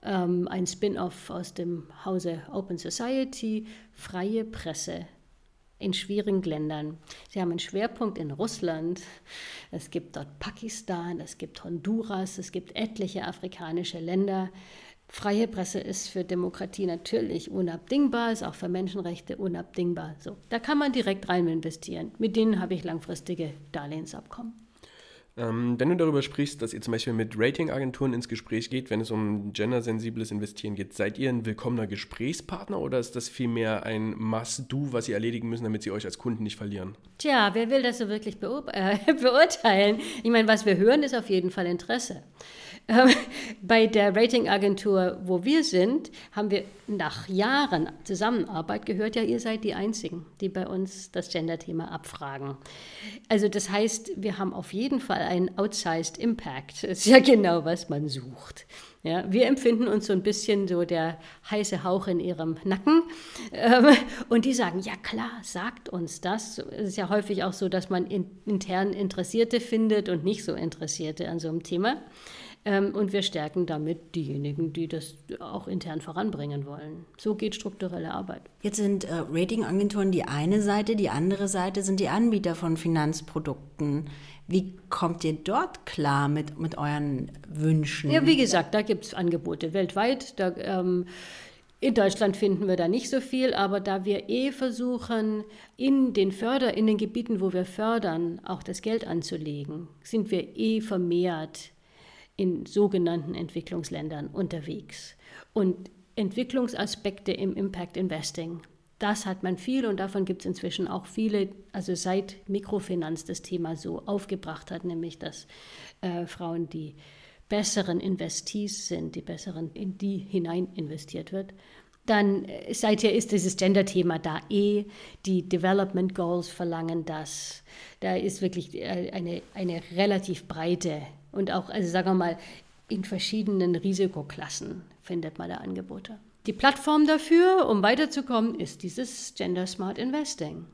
ähm, 0.03 0.49
ein 0.49 0.67
Spin-off 0.67 1.31
aus 1.31 1.55
dem 1.55 1.87
Hause 2.05 2.43
Open 2.53 2.79
Society, 2.79 3.67
freie 3.93 4.45
Presse 4.45 5.07
in 5.79 5.93
schwierigen 5.93 6.43
Ländern. 6.43 6.99
Sie 7.29 7.41
haben 7.41 7.51
einen 7.51 7.59
Schwerpunkt 7.59 8.17
in 8.19 8.31
Russland, 8.31 9.01
es 9.71 9.91
gibt 9.91 10.17
dort 10.17 10.38
Pakistan, 10.38 11.21
es 11.21 11.38
gibt 11.38 11.62
Honduras, 11.65 12.38
es 12.38 12.53
gibt 12.53 12.77
etliche 12.77 13.25
afrikanische 13.27 13.99
Länder. 13.99 14.51
Freie 15.09 15.47
Presse 15.47 15.79
ist 15.79 16.09
für 16.09 16.25
Demokratie 16.25 16.87
natürlich 16.87 17.51
unabdingbar, 17.51 18.33
ist 18.33 18.45
auch 18.45 18.55
für 18.55 18.69
Menschenrechte 18.69 19.37
unabdingbar. 19.37 20.17
So, 20.21 20.38
da 20.49 20.59
kann 20.59 20.79
man 20.79 20.93
direkt 20.93 21.29
rein 21.29 21.49
investieren. 21.49 22.12
Mit 22.19 22.35
denen 22.37 22.61
habe 22.61 22.75
ich 22.75 22.85
langfristige 22.85 23.53
Darlehensabkommen. 23.73 24.55
Ähm, 25.37 25.81
wenn 25.81 25.88
du 25.88 25.97
darüber 25.97 26.21
sprichst, 26.21 26.61
dass 26.61 26.75
ihr 26.75 26.83
zum 26.83 26.92
Beispiel 26.92 27.14
mit 27.14 27.35
Ratingagenturen 27.38 28.12
ins 28.12 28.29
Gespräch 28.29 28.68
geht, 28.68 28.90
wenn 28.90 29.01
es 29.01 29.11
um 29.11 29.53
gendersensibles 29.53 30.31
Investieren 30.31 30.75
geht, 30.75 30.92
seid 30.92 31.18
ihr 31.18 31.31
ein 31.31 31.47
willkommener 31.47 31.87
Gesprächspartner 31.87 32.79
oder 32.79 32.99
ist 32.99 33.16
das 33.16 33.31
vielmehr 33.31 33.85
ein 33.87 34.14
Must-Do, 34.18 34.92
was 34.92 35.07
sie 35.07 35.12
erledigen 35.12 35.49
müssen, 35.49 35.64
damit 35.64 35.83
sie 35.83 35.90
euch 35.90 36.05
als 36.05 36.18
Kunden 36.18 36.42
nicht 36.42 36.57
verlieren? 36.57 36.97
Tja, 37.16 37.51
wer 37.55 37.71
will 37.71 37.83
das 37.83 37.99
so 37.99 38.09
wirklich 38.09 38.37
äh, 38.42 39.14
beurteilen? 39.14 40.01
Ich 40.23 40.31
meine, 40.31 40.49
was 40.49 40.66
wir 40.66 40.77
hören, 40.77 41.03
ist 41.03 41.14
auf 41.14 41.31
jeden 41.31 41.51
Fall 41.51 41.66
Interesse. 41.66 42.23
Bei 43.62 43.87
der 43.87 44.14
Ratingagentur, 44.14 45.21
wo 45.25 45.45
wir 45.45 45.64
sind, 45.64 46.11
haben 46.33 46.51
wir 46.51 46.64
nach 46.87 47.29
Jahren 47.29 47.90
Zusammenarbeit 48.05 48.87
gehört, 48.87 49.16
ja, 49.16 49.23
ihr 49.23 49.40
seid 49.40 49.64
die 49.64 49.75
Einzigen, 49.75 50.27
die 50.40 50.49
bei 50.49 50.66
uns 50.66 51.11
das 51.11 51.31
Gender-Thema 51.31 51.90
abfragen. 51.90 52.57
Also 53.29 53.49
das 53.49 53.71
heißt, 53.71 54.12
wir 54.16 54.38
haben 54.38 54.53
auf 54.53 54.73
jeden 54.73 55.01
Fall 55.01 55.21
einen 55.21 55.57
outsized 55.59 56.18
Impact. 56.18 56.83
Das 56.83 56.90
ist 56.99 57.07
ja 57.07 57.21
genau, 57.21 57.64
was 57.64 57.88
man 57.88 58.09
sucht. 58.09 58.66
Ja, 59.05 59.25
wir 59.33 59.47
empfinden 59.47 59.88
uns 59.88 60.07
so 60.07 60.12
ein 60.12 60.23
bisschen 60.23 60.68
so 60.68 60.85
der 60.85 61.18
heiße 61.51 61.83
Hauch 61.83 62.07
in 62.07 62.21
ihrem 62.21 62.57
Nacken. 62.62 63.03
Ähm, 63.53 63.97
und 64.29 64.45
die 64.45 64.55
sagen, 64.55 64.79
ja 64.79 64.95
klar, 65.03 65.31
sagt 65.42 65.88
uns 65.88 66.21
das. 66.21 66.59
Es 66.59 66.90
ist 66.90 66.97
ja 66.97 67.09
häufig 67.09 67.42
auch 67.42 67.53
so, 67.53 67.68
dass 67.68 67.90
man 67.90 68.07
in, 68.07 68.31
intern 68.47 68.92
Interessierte 68.92 69.59
findet 69.59 70.09
und 70.09 70.25
nicht 70.25 70.45
so 70.45 70.55
Interessierte 70.55 71.29
an 71.29 71.40
so 71.40 71.49
einem 71.49 71.64
Thema. 71.64 71.97
Ähm, 72.64 72.94
und 72.94 73.12
wir 73.12 73.22
stärken 73.22 73.66
damit 73.66 74.14
diejenigen, 74.14 74.72
die 74.72 74.87
das 74.87 75.16
auch 75.40 75.66
intern 75.66 76.01
voranbringen 76.01 76.64
wollen. 76.64 77.05
So 77.18 77.35
geht 77.35 77.57
strukturelle 77.57 78.12
Arbeit. 78.12 78.42
Jetzt 78.62 78.77
sind 78.77 79.05
äh, 79.05 79.25
Ratingagenturen 79.33 80.12
die 80.12 80.25
eine 80.25 80.62
Seite, 80.62 80.94
die 80.94 81.11
andere 81.11 81.48
Seite 81.48 81.83
sind 81.83 81.98
die 81.98 82.09
Anbieter 82.09 82.55
von 82.55 82.77
Finanzprodukten. 82.77 84.05
Wie 84.46 84.77
kommt 84.90 85.25
ihr 85.25 85.33
dort 85.33 85.87
klar 85.87 86.29
mit, 86.29 86.59
mit 86.59 86.79
euren 86.79 87.33
Wünschen? 87.48 88.11
Ja, 88.12 88.27
wie 88.27 88.37
gesagt, 88.37 88.75
da 88.75 88.83
gibt 88.83 89.07
es 89.07 89.14
Angebote 89.14 89.72
weltweit. 89.72 90.38
Da, 90.38 90.55
ähm, 90.57 91.07
in 91.81 91.94
Deutschland 91.94 92.37
finden 92.37 92.68
wir 92.68 92.77
da 92.77 92.87
nicht 92.87 93.11
so 93.11 93.20
viel, 93.20 93.55
aber 93.55 93.81
da 93.81 94.05
wir 94.05 94.29
eh 94.29 94.53
versuchen, 94.53 95.42
in 95.77 96.12
den 96.12 96.31
Förder, 96.31 96.77
in 96.77 96.87
den 96.87 96.96
Gebieten, 96.96 97.40
wo 97.40 97.53
wir 97.53 97.64
fördern, 97.64 98.40
auch 98.44 98.62
das 98.62 98.83
Geld 98.83 99.05
anzulegen, 99.05 99.88
sind 100.05 100.31
wir 100.31 100.57
eh 100.57 100.81
vermehrt 100.81 101.72
in 102.43 102.67
sogenannten 102.67 103.37
Entwicklungsländern 103.37 104.27
unterwegs. 104.27 105.15
Und 105.53 105.93
Entwicklungsaspekte 106.17 107.31
im 107.31 107.55
Impact 107.55 107.97
Investing, 107.97 108.63
das 108.99 109.27
hat 109.27 109.45
man 109.45 109.59
viel 109.59 109.87
und 109.87 110.01
davon 110.01 110.25
gibt 110.25 110.43
es 110.43 110.47
inzwischen 110.47 110.89
auch 110.89 111.07
viele, 111.07 111.51
also 111.71 111.95
seit 111.95 112.49
Mikrofinanz 112.49 113.25
das 113.25 113.43
Thema 113.43 113.77
so 113.77 114.01
aufgebracht 114.07 114.73
hat, 114.73 114.83
nämlich 114.83 115.21
dass 115.21 115.47
äh, 116.01 116.27
Frauen 116.27 116.69
die 116.69 116.97
besseren 117.49 118.01
Investees 118.01 118.89
sind, 118.89 119.15
die 119.15 119.23
besseren, 119.23 119.71
in 119.75 119.97
die 119.97 120.19
hinein 120.19 120.67
investiert 120.75 121.31
wird. 121.31 121.55
Dann 122.07 122.45
äh, 122.47 122.75
seither 122.75 123.15
ist 123.15 123.31
dieses 123.31 123.57
Gender-Thema 123.57 124.19
da 124.19 124.41
eh. 124.51 124.87
Die 125.27 125.49
Development 125.49 126.13
Goals 126.13 126.49
verlangen 126.49 127.05
das. 127.05 127.63
Da 128.01 128.17
ist 128.17 128.43
wirklich 128.43 128.75
äh, 128.75 129.11
eine, 129.13 129.43
eine 129.55 129.81
relativ 129.95 130.49
breite 130.49 131.03
und 131.33 131.51
auch, 131.51 131.68
also 131.71 131.88
sagen 131.88 132.09
wir 132.09 132.14
mal, 132.14 132.38
in 132.88 133.05
verschiedenen 133.05 133.75
Risikoklassen 133.75 134.83
findet 135.03 135.38
man 135.38 135.49
da 135.49 135.57
Angebote. 135.57 136.18
Die 136.47 136.53
Plattform 136.53 137.07
dafür, 137.07 137.68
um 137.68 137.83
weiterzukommen, 137.83 138.59
ist 138.59 138.83
dieses 138.83 139.35
Gender 139.35 139.66
Smart 139.66 139.99
Investing. 139.99 140.66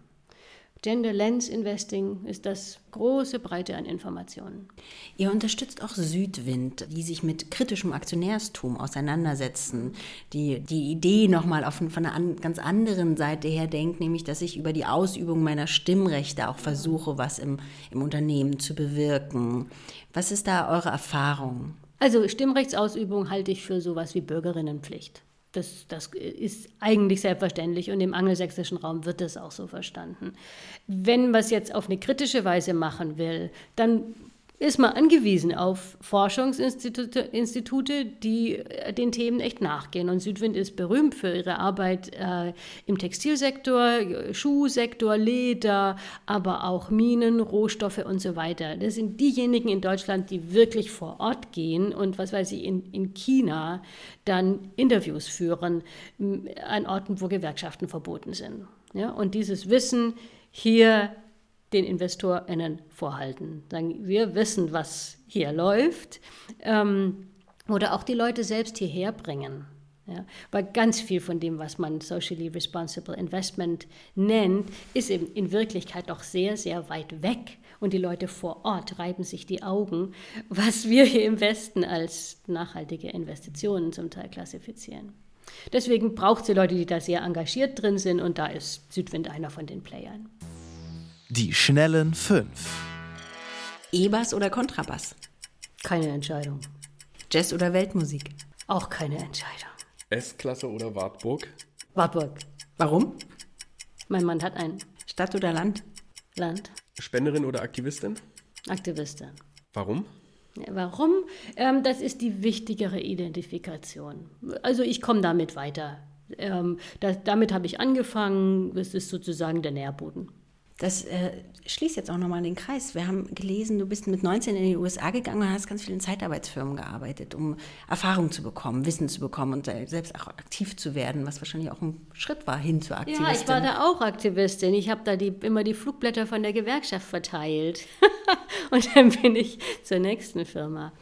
Gender 0.80 1.12
Lens 1.12 1.48
Investing 1.48 2.24
ist 2.24 2.46
das 2.46 2.78
große 2.92 3.40
Breite 3.40 3.76
an 3.76 3.84
Informationen. 3.84 4.68
Ihr 5.16 5.32
unterstützt 5.32 5.82
auch 5.82 5.90
Südwind, 5.90 6.86
die 6.90 7.02
sich 7.02 7.24
mit 7.24 7.50
kritischem 7.50 7.92
Aktionärstum 7.92 8.78
auseinandersetzen, 8.78 9.94
die 10.32 10.60
die 10.60 10.92
Idee 10.92 11.26
nochmal 11.26 11.68
von 11.70 12.06
einer 12.06 12.34
ganz 12.34 12.60
anderen 12.60 13.16
Seite 13.16 13.48
her 13.48 13.66
denkt, 13.66 13.98
nämlich 13.98 14.22
dass 14.22 14.40
ich 14.40 14.56
über 14.56 14.72
die 14.72 14.84
Ausübung 14.84 15.42
meiner 15.42 15.66
Stimmrechte 15.66 16.48
auch 16.48 16.58
versuche, 16.58 17.18
was 17.18 17.40
im, 17.40 17.58
im 17.90 18.00
Unternehmen 18.00 18.60
zu 18.60 18.76
bewirken. 18.76 19.66
Was 20.12 20.30
ist 20.30 20.46
da 20.46 20.70
eure 20.70 20.90
Erfahrung? 20.90 21.74
Also 21.98 22.28
Stimmrechtsausübung 22.28 23.30
halte 23.30 23.50
ich 23.50 23.64
für 23.64 23.80
sowas 23.80 24.14
wie 24.14 24.20
Bürgerinnenpflicht. 24.20 25.22
Das, 25.58 25.86
das 25.88 26.06
ist 26.14 26.68
eigentlich 26.78 27.20
selbstverständlich 27.22 27.90
und 27.90 28.00
im 28.00 28.14
angelsächsischen 28.14 28.78
Raum 28.78 29.04
wird 29.04 29.20
das 29.20 29.36
auch 29.36 29.50
so 29.50 29.66
verstanden. 29.66 30.34
Wenn 30.86 31.32
man 31.32 31.40
es 31.40 31.50
jetzt 31.50 31.74
auf 31.74 31.86
eine 31.86 31.98
kritische 31.98 32.44
Weise 32.44 32.74
machen 32.74 33.18
will, 33.18 33.50
dann 33.74 34.14
ist 34.60 34.78
man 34.78 34.92
angewiesen 34.92 35.54
auf 35.54 35.96
Forschungsinstitute, 36.00 37.20
Institute, 37.20 38.04
die 38.04 38.56
äh, 38.56 38.92
den 38.92 39.12
Themen 39.12 39.38
echt 39.38 39.60
nachgehen. 39.60 40.08
Und 40.08 40.20
Südwind 40.20 40.56
ist 40.56 40.74
berühmt 40.74 41.14
für 41.14 41.32
ihre 41.32 41.58
Arbeit 41.58 42.12
äh, 42.14 42.52
im 42.86 42.98
Textilsektor, 42.98 44.32
Schuhsektor, 44.32 45.16
Leder, 45.16 45.96
aber 46.26 46.64
auch 46.64 46.90
Minen, 46.90 47.40
Rohstoffe 47.40 47.98
und 47.98 48.20
so 48.20 48.34
weiter. 48.34 48.76
Das 48.76 48.96
sind 48.96 49.20
diejenigen 49.20 49.68
in 49.68 49.80
Deutschland, 49.80 50.30
die 50.30 50.52
wirklich 50.52 50.90
vor 50.90 51.20
Ort 51.20 51.52
gehen 51.52 51.94
und, 51.94 52.18
was 52.18 52.32
weiß 52.32 52.50
ich, 52.52 52.64
in, 52.64 52.84
in 52.92 53.14
China 53.14 53.82
dann 54.24 54.72
Interviews 54.74 55.28
führen 55.28 55.82
an 56.66 56.86
Orten, 56.86 57.20
wo 57.20 57.28
Gewerkschaften 57.28 57.86
verboten 57.86 58.32
sind. 58.32 58.66
Ja? 58.92 59.10
Und 59.10 59.34
dieses 59.34 59.70
Wissen 59.70 60.14
hier 60.50 61.10
den 61.72 61.84
InvestorInnen 61.84 62.82
vorhalten. 62.88 63.64
Sagen, 63.70 64.06
wir 64.06 64.34
wissen, 64.34 64.72
was 64.72 65.18
hier 65.26 65.52
läuft. 65.52 66.20
Ähm, 66.60 67.28
oder 67.68 67.94
auch 67.94 68.02
die 68.02 68.14
Leute 68.14 68.44
selbst 68.44 68.78
hierher 68.78 69.12
bringen. 69.12 69.66
Ja, 70.06 70.24
weil 70.50 70.64
ganz 70.64 71.02
viel 71.02 71.20
von 71.20 71.38
dem, 71.38 71.58
was 71.58 71.76
man 71.76 72.00
Socially 72.00 72.48
Responsible 72.48 73.14
Investment 73.14 73.86
nennt, 74.14 74.70
ist 74.94 75.10
in, 75.10 75.26
in 75.34 75.52
Wirklichkeit 75.52 76.08
doch 76.08 76.22
sehr, 76.22 76.56
sehr 76.56 76.88
weit 76.88 77.22
weg. 77.22 77.58
Und 77.78 77.92
die 77.92 77.98
Leute 77.98 78.26
vor 78.26 78.64
Ort 78.64 78.98
reiben 78.98 79.22
sich 79.22 79.44
die 79.44 79.62
Augen, 79.62 80.12
was 80.48 80.88
wir 80.88 81.04
hier 81.04 81.26
im 81.26 81.40
Westen 81.40 81.84
als 81.84 82.40
nachhaltige 82.46 83.10
Investitionen 83.10 83.92
zum 83.92 84.08
Teil 84.08 84.30
klassifizieren. 84.30 85.12
Deswegen 85.74 86.14
braucht 86.14 86.48
es 86.48 86.56
Leute, 86.56 86.74
die 86.74 86.86
da 86.86 87.00
sehr 87.00 87.20
engagiert 87.20 87.80
drin 87.80 87.98
sind, 87.98 88.20
und 88.20 88.38
da 88.38 88.46
ist 88.46 88.90
Südwind 88.90 89.28
einer 89.28 89.50
von 89.50 89.66
den 89.66 89.82
Playern. 89.82 90.30
Die 91.30 91.52
schnellen 91.52 92.14
fünf. 92.14 92.82
E-Bass 93.92 94.32
oder 94.32 94.48
Kontrabass? 94.48 95.14
Keine 95.84 96.08
Entscheidung. 96.08 96.58
Jazz 97.30 97.52
oder 97.52 97.74
Weltmusik? 97.74 98.30
Auch 98.66 98.88
keine 98.88 99.18
Entscheidung. 99.18 99.68
S-Klasse 100.08 100.70
oder 100.70 100.94
Wartburg? 100.94 101.46
Wartburg. 101.92 102.38
Warum? 102.78 103.14
Mein 104.08 104.24
Mann 104.24 104.42
hat 104.42 104.56
einen. 104.56 104.78
Stadt 105.04 105.34
oder 105.34 105.52
Land? 105.52 105.84
Land. 106.36 106.70
Spenderin 106.98 107.44
oder 107.44 107.60
Aktivistin? 107.60 108.14
Aktivistin. 108.66 109.32
Warum? 109.74 110.06
Warum? 110.70 111.12
Ähm, 111.56 111.82
das 111.82 112.00
ist 112.00 112.22
die 112.22 112.42
wichtigere 112.42 113.00
Identifikation. 113.00 114.30
Also 114.62 114.82
ich 114.82 115.02
komme 115.02 115.20
damit 115.20 115.56
weiter. 115.56 115.98
Ähm, 116.38 116.78
das, 117.00 117.22
damit 117.24 117.52
habe 117.52 117.66
ich 117.66 117.80
angefangen. 117.80 118.74
Es 118.78 118.94
ist 118.94 119.10
sozusagen 119.10 119.60
der 119.60 119.72
Nährboden. 119.72 120.32
Das 120.78 121.04
äh, 121.04 121.32
schließt 121.66 121.96
jetzt 121.96 122.08
auch 122.08 122.18
nochmal 122.18 122.40
den 122.42 122.54
Kreis. 122.54 122.94
Wir 122.94 123.08
haben 123.08 123.34
gelesen, 123.34 123.80
du 123.80 123.86
bist 123.86 124.06
mit 124.06 124.22
19 124.22 124.54
in 124.54 124.62
die 124.62 124.76
USA 124.76 125.10
gegangen 125.10 125.42
und 125.42 125.50
hast 125.50 125.66
ganz 125.66 125.82
viel 125.82 125.92
in 125.92 125.98
Zeitarbeitsfirmen 125.98 126.76
gearbeitet, 126.76 127.34
um 127.34 127.56
Erfahrung 127.88 128.30
zu 128.30 128.44
bekommen, 128.44 128.86
Wissen 128.86 129.08
zu 129.08 129.18
bekommen 129.18 129.54
und 129.54 129.66
selbst 129.66 130.14
auch 130.14 130.28
aktiv 130.28 130.76
zu 130.76 130.94
werden, 130.94 131.26
was 131.26 131.40
wahrscheinlich 131.40 131.72
auch 131.72 131.82
ein 131.82 132.06
Schritt 132.12 132.46
war 132.46 132.56
hin 132.56 132.80
zur 132.80 132.96
Aktivistin. 132.96 133.26
Ja, 133.26 133.32
ich 133.32 133.48
war 133.48 133.60
da 133.60 133.84
auch 133.88 134.00
Aktivistin. 134.00 134.72
Ich 134.72 134.88
habe 134.88 135.00
da 135.02 135.16
die, 135.16 135.34
immer 135.42 135.64
die 135.64 135.74
Flugblätter 135.74 136.28
von 136.28 136.44
der 136.44 136.52
Gewerkschaft 136.52 137.06
verteilt. 137.06 137.84
und 138.70 138.88
dann 138.94 139.10
bin 139.10 139.34
ich 139.34 139.58
zur 139.82 139.98
nächsten 139.98 140.44
Firma. 140.44 140.92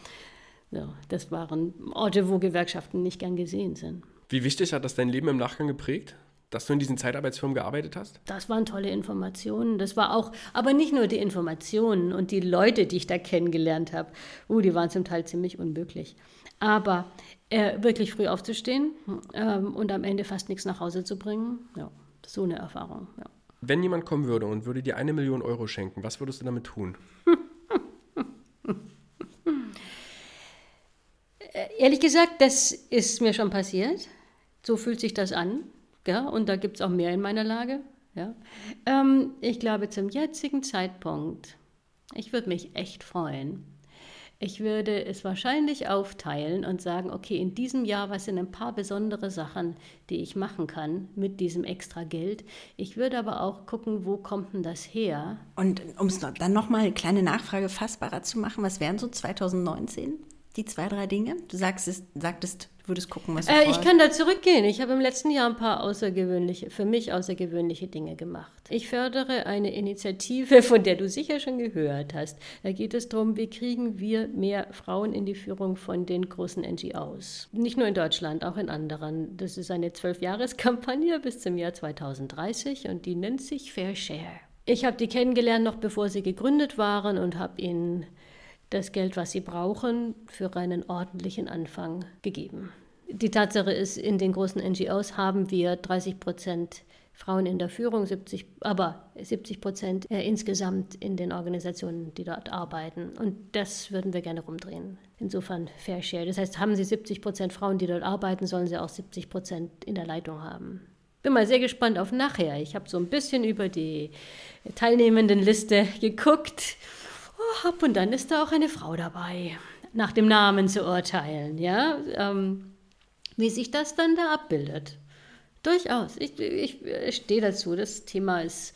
So, 0.71 0.89
das 1.11 1.31
waren 1.31 1.75
Orte, 1.93 2.31
wo 2.31 2.39
Gewerkschaften 2.39 3.03
nicht 3.03 3.19
gern 3.19 3.37
gesehen 3.37 3.77
sind. 3.77 4.05
Wie 4.31 4.43
wichtig 4.43 4.73
hat 4.73 4.85
das 4.85 4.95
dein 4.95 5.11
Leben 5.11 5.29
im 5.29 5.37
Nachgang 5.37 5.69
geprägt? 5.69 6.17
Dass 6.51 6.67
du 6.67 6.73
in 6.73 6.79
diesen 6.79 6.97
Zeitarbeitsfirmen 6.97 7.55
gearbeitet 7.55 7.97
hast? 7.97 8.21
Das 8.27 8.49
waren 8.49 8.67
tolle 8.67 8.91
Informationen. 8.91 9.79
Das 9.79 9.97
war 9.97 10.15
auch, 10.15 10.33
aber 10.53 10.73
nicht 10.73 10.93
nur 10.93 11.07
die 11.07 11.19
Informationen 11.19 12.13
und 12.13 12.31
die 12.31 12.41
Leute, 12.41 12.87
die 12.87 12.97
ich 12.97 13.07
da 13.07 13.19
kennengelernt 13.19 13.93
habe. 13.93 14.11
Uh, 14.49 14.61
die 14.61 14.75
waren 14.75 14.91
zum 14.91 15.05
Teil 15.05 15.27
ziemlich 15.27 15.59
unmöglich. 15.59 16.17
Aber 16.61 17.11
äh, 17.51 17.83
wirklich 17.83 18.13
früh 18.13 18.27
aufzustehen 18.29 18.93
ähm, 19.35 19.75
und 19.75 19.93
am 19.93 20.05
Ende 20.05 20.25
fast 20.25 20.49
nichts 20.49 20.65
nach 20.65 20.81
Hause 20.81 21.05
zu 21.05 21.19
bringen, 21.19 21.69
ja, 21.77 21.91
so 22.25 22.45
eine 22.45 22.57
Erfahrung. 22.57 23.09
Ja. 23.19 23.25
Wenn 23.61 23.83
jemand 23.83 24.05
kommen 24.05 24.27
würde 24.27 24.47
und 24.47 24.65
würde 24.65 24.83
dir 24.83 24.97
eine 24.97 25.13
Million 25.13 25.43
Euro 25.43 25.67
schenken, 25.67 26.03
was 26.03 26.21
würdest 26.21 26.41
du 26.41 26.45
damit 26.45 26.65
tun? 26.65 26.97
Äh, 31.57 31.69
ehrlich 31.79 32.01
gesagt, 32.01 32.41
das 32.41 32.71
ist 32.71 33.23
mir 33.23 33.33
schon 33.33 33.49
passiert. 33.49 34.09
So 34.63 34.77
fühlt 34.77 35.01
sich 35.01 35.15
das 35.15 35.33
an. 35.33 35.61
Ja, 36.07 36.29
und 36.29 36.49
da 36.49 36.57
gibt 36.57 36.77
es 36.77 36.83
auch 36.83 36.89
mehr 36.89 37.13
in 37.13 37.21
meiner 37.21 37.45
Lage. 37.45 37.81
Ja. 38.15 38.35
Ähm, 38.87 39.33
ich 39.41 39.61
glaube, 39.61 39.89
zum 39.89 40.09
jetzigen 40.09 40.63
Zeitpunkt, 40.63 41.57
ich 42.15 42.33
würde 42.33 42.49
mich 42.49 42.75
echt 42.75 43.05
freuen. 43.05 43.65
Ich 44.39 44.61
würde 44.61 45.07
es 45.07 45.25
wahrscheinlich 45.25 45.89
aufteilen 45.89 46.67
und 46.67 46.83
sagen, 46.83 47.11
okay, 47.11 47.39
in 47.39 47.55
diesem 47.55 47.87
Jahr, 47.87 48.11
was 48.11 48.27
sind 48.27 48.39
ein 48.39 48.51
paar 48.51 48.75
besondere 48.75 49.31
Sachen, 49.31 49.77
die 50.11 50.17
ich 50.17 50.37
machen 50.37 50.67
kann 50.67 51.09
mit 51.15 51.41
diesem 51.41 51.65
extra 51.65 52.05
Geld. 52.05 52.45
Ich 52.77 52.99
würde 52.99 53.19
aber 53.19 53.41
auch 53.41 53.65
gucken, 53.65 54.05
wo 54.05 54.19
kommt 54.19 54.53
denn 54.53 54.63
das 54.63 54.83
her? 54.83 55.39
Und 55.57 55.81
um 55.99 56.09
es 56.09 56.19
dann 56.19 56.53
nochmal 56.53 56.83
eine 56.83 56.93
kleine 56.93 57.23
Nachfrage 57.23 57.71
fassbarer 57.71 58.23
zu 58.23 58.39
machen, 58.39 58.63
was 58.63 58.79
wären 58.79 58.99
so 58.99 59.09
2019 59.09 60.19
die 60.57 60.65
zwei, 60.65 60.89
drei 60.89 61.07
Dinge? 61.07 61.37
Du 61.49 61.57
sagst 61.57 61.87
es, 61.89 62.03
sagtest, 62.15 62.69
du 62.83 62.89
würdest 62.89 63.11
gucken, 63.11 63.35
was 63.35 63.47
du 63.47 63.53
äh, 63.53 63.71
Ich 63.71 63.81
kann 63.81 63.99
da 63.99 64.11
zurückgehen. 64.11 64.65
Ich 64.65 64.81
habe 64.81 64.93
im 64.93 65.01
letzten 65.01 65.31
Jahr 65.31 65.49
ein 65.49 65.57
paar 65.57 65.83
außergewöhnliche, 65.83 66.71
für 66.71 66.85
mich 66.85 67.13
außergewöhnliche 67.13 67.89
Dinge 67.89 68.17
gemacht. 68.17 68.53
Ich 68.69 68.89
fördere 68.89 69.47
eine 69.47 69.75
Initiative, 69.75 70.63
von 70.63 70.83
der 70.83 70.97
du 70.97 71.09
sicher 71.09 71.41
schon 71.41 71.59
gehört 71.59 72.15
hast. 72.15 72.39
Da 72.63 72.73
geht 72.73 72.95
es 72.95 73.09
darum, 73.09 73.37
wie 73.37 73.49
kriegen 73.49 73.99
wir 73.99 74.29
mehr 74.29 74.69
Frauen 74.73 75.13
in 75.13 75.27
die 75.27 75.35
Führung 75.35 75.77
von 75.77 76.07
den 76.07 76.29
großen 76.29 76.63
NGOs. 76.63 77.49
Nicht 77.53 77.77
nur 77.77 77.87
in 77.87 77.95
Deutschland, 77.95 78.45
auch 78.45 78.57
in 78.57 78.71
anderen. 78.71 79.37
Das 79.37 79.59
ist 79.59 79.71
eine 79.71 79.93
Zwölfjahreskampagne 79.93 81.21
bis 81.21 81.41
zum 81.41 81.59
Jahr 81.59 81.75
2030 81.75 82.89
und 82.89 83.07
die 83.07 83.15
nennt 83.15 83.43
sich 83.43 83.73
Fair 83.73 83.95
Share. 83.95 84.41
Ich 84.69 84.85
habe 84.85 84.97
die 84.97 85.07
kennengelernt, 85.07 85.65
noch 85.65 85.77
bevor 85.77 86.09
sie 86.09 86.23
gegründet 86.23 86.77
waren 86.77 87.19
und 87.19 87.39
habe 87.39 87.61
ihnen 87.61 88.05
das 88.71 88.93
Geld, 88.93 89.17
was 89.17 89.33
sie 89.33 89.41
brauchen, 89.41 90.15
für 90.27 90.55
einen 90.57 90.89
ordentlichen 90.89 91.49
Anfang 91.49 92.05
gegeben. 92.23 92.73
Die 93.09 93.31
Tatsache 93.31 93.73
ist, 93.73 93.97
in 93.97 94.19
den 94.19 94.33
großen 94.33 94.61
NGOs 94.61 95.17
haben 95.17 95.51
wir 95.51 95.77
30 95.77 96.19
Prozent 96.19 96.83
Frauen 97.13 97.47
in 97.47 97.59
der 97.59 97.71
Führung, 97.71 98.05
70, 98.05 98.47
aber 98.61 99.11
70 99.19 99.61
Prozent 99.61 100.11
äh, 100.11 100.23
insgesamt 100.27 100.97
in 100.97 101.17
den 101.17 101.33
Organisationen, 101.33 102.13
die 102.15 102.25
dort 102.25 102.53
arbeiten. 102.53 103.13
Und 103.19 103.37
das 103.53 103.91
würden 103.91 104.13
wir 104.13 104.21
gerne 104.21 104.43
rumdrehen. 104.43 104.99
Insofern 105.19 105.71
Fair 105.79 106.03
Share. 106.03 106.27
Das 106.27 106.37
heißt, 106.37 106.59
haben 106.59 106.77
Sie 106.77 106.85
70 106.85 107.23
Prozent 107.23 107.55
Frauen, 107.55 107.79
die 107.79 107.87
dort 107.87 108.03
arbeiten, 108.03 108.47
sollen 108.47 108.67
Sie 108.67 108.77
auch 108.77 108.91
70 108.91 109.31
Prozent 109.31 109.85
in 109.87 109.95
der 109.95 110.05
Leitung 110.05 110.43
haben. 110.43 110.83
Bin 111.23 111.33
mal 111.33 111.47
sehr 111.47 111.59
gespannt 111.59 111.99
auf 111.99 112.13
nachher. 112.13 112.61
Ich 112.61 112.75
habe 112.75 112.89
so 112.89 112.99
ein 112.99 113.07
bisschen 113.07 113.45
über 113.45 113.71
die 113.71 114.11
Teilnehmendenliste 114.75 115.87
geguckt 116.01 116.77
hopp, 117.65 117.83
und 117.83 117.95
dann 117.95 118.13
ist 118.13 118.31
da 118.31 118.43
auch 118.43 118.53
eine 118.53 118.69
Frau 118.69 118.97
dabei, 118.97 119.57
nach 119.93 120.13
dem 120.13 120.29
Namen 120.29 120.69
zu 120.69 120.85
urteilen, 120.85 121.59
ja, 121.59 121.99
ähm, 122.15 122.73
wie 123.37 123.51
sich 123.51 123.71
das 123.71 123.95
dann 123.95 124.17
da 124.17 124.35
abbildet. 124.35 124.99
Durchaus. 125.63 126.17
Ich, 126.17 126.39
ich, 126.39 126.85
ich 126.85 127.17
stehe 127.17 127.41
dazu. 127.41 127.75
Das 127.75 128.05
Thema 128.05 128.41
ist, 128.41 128.75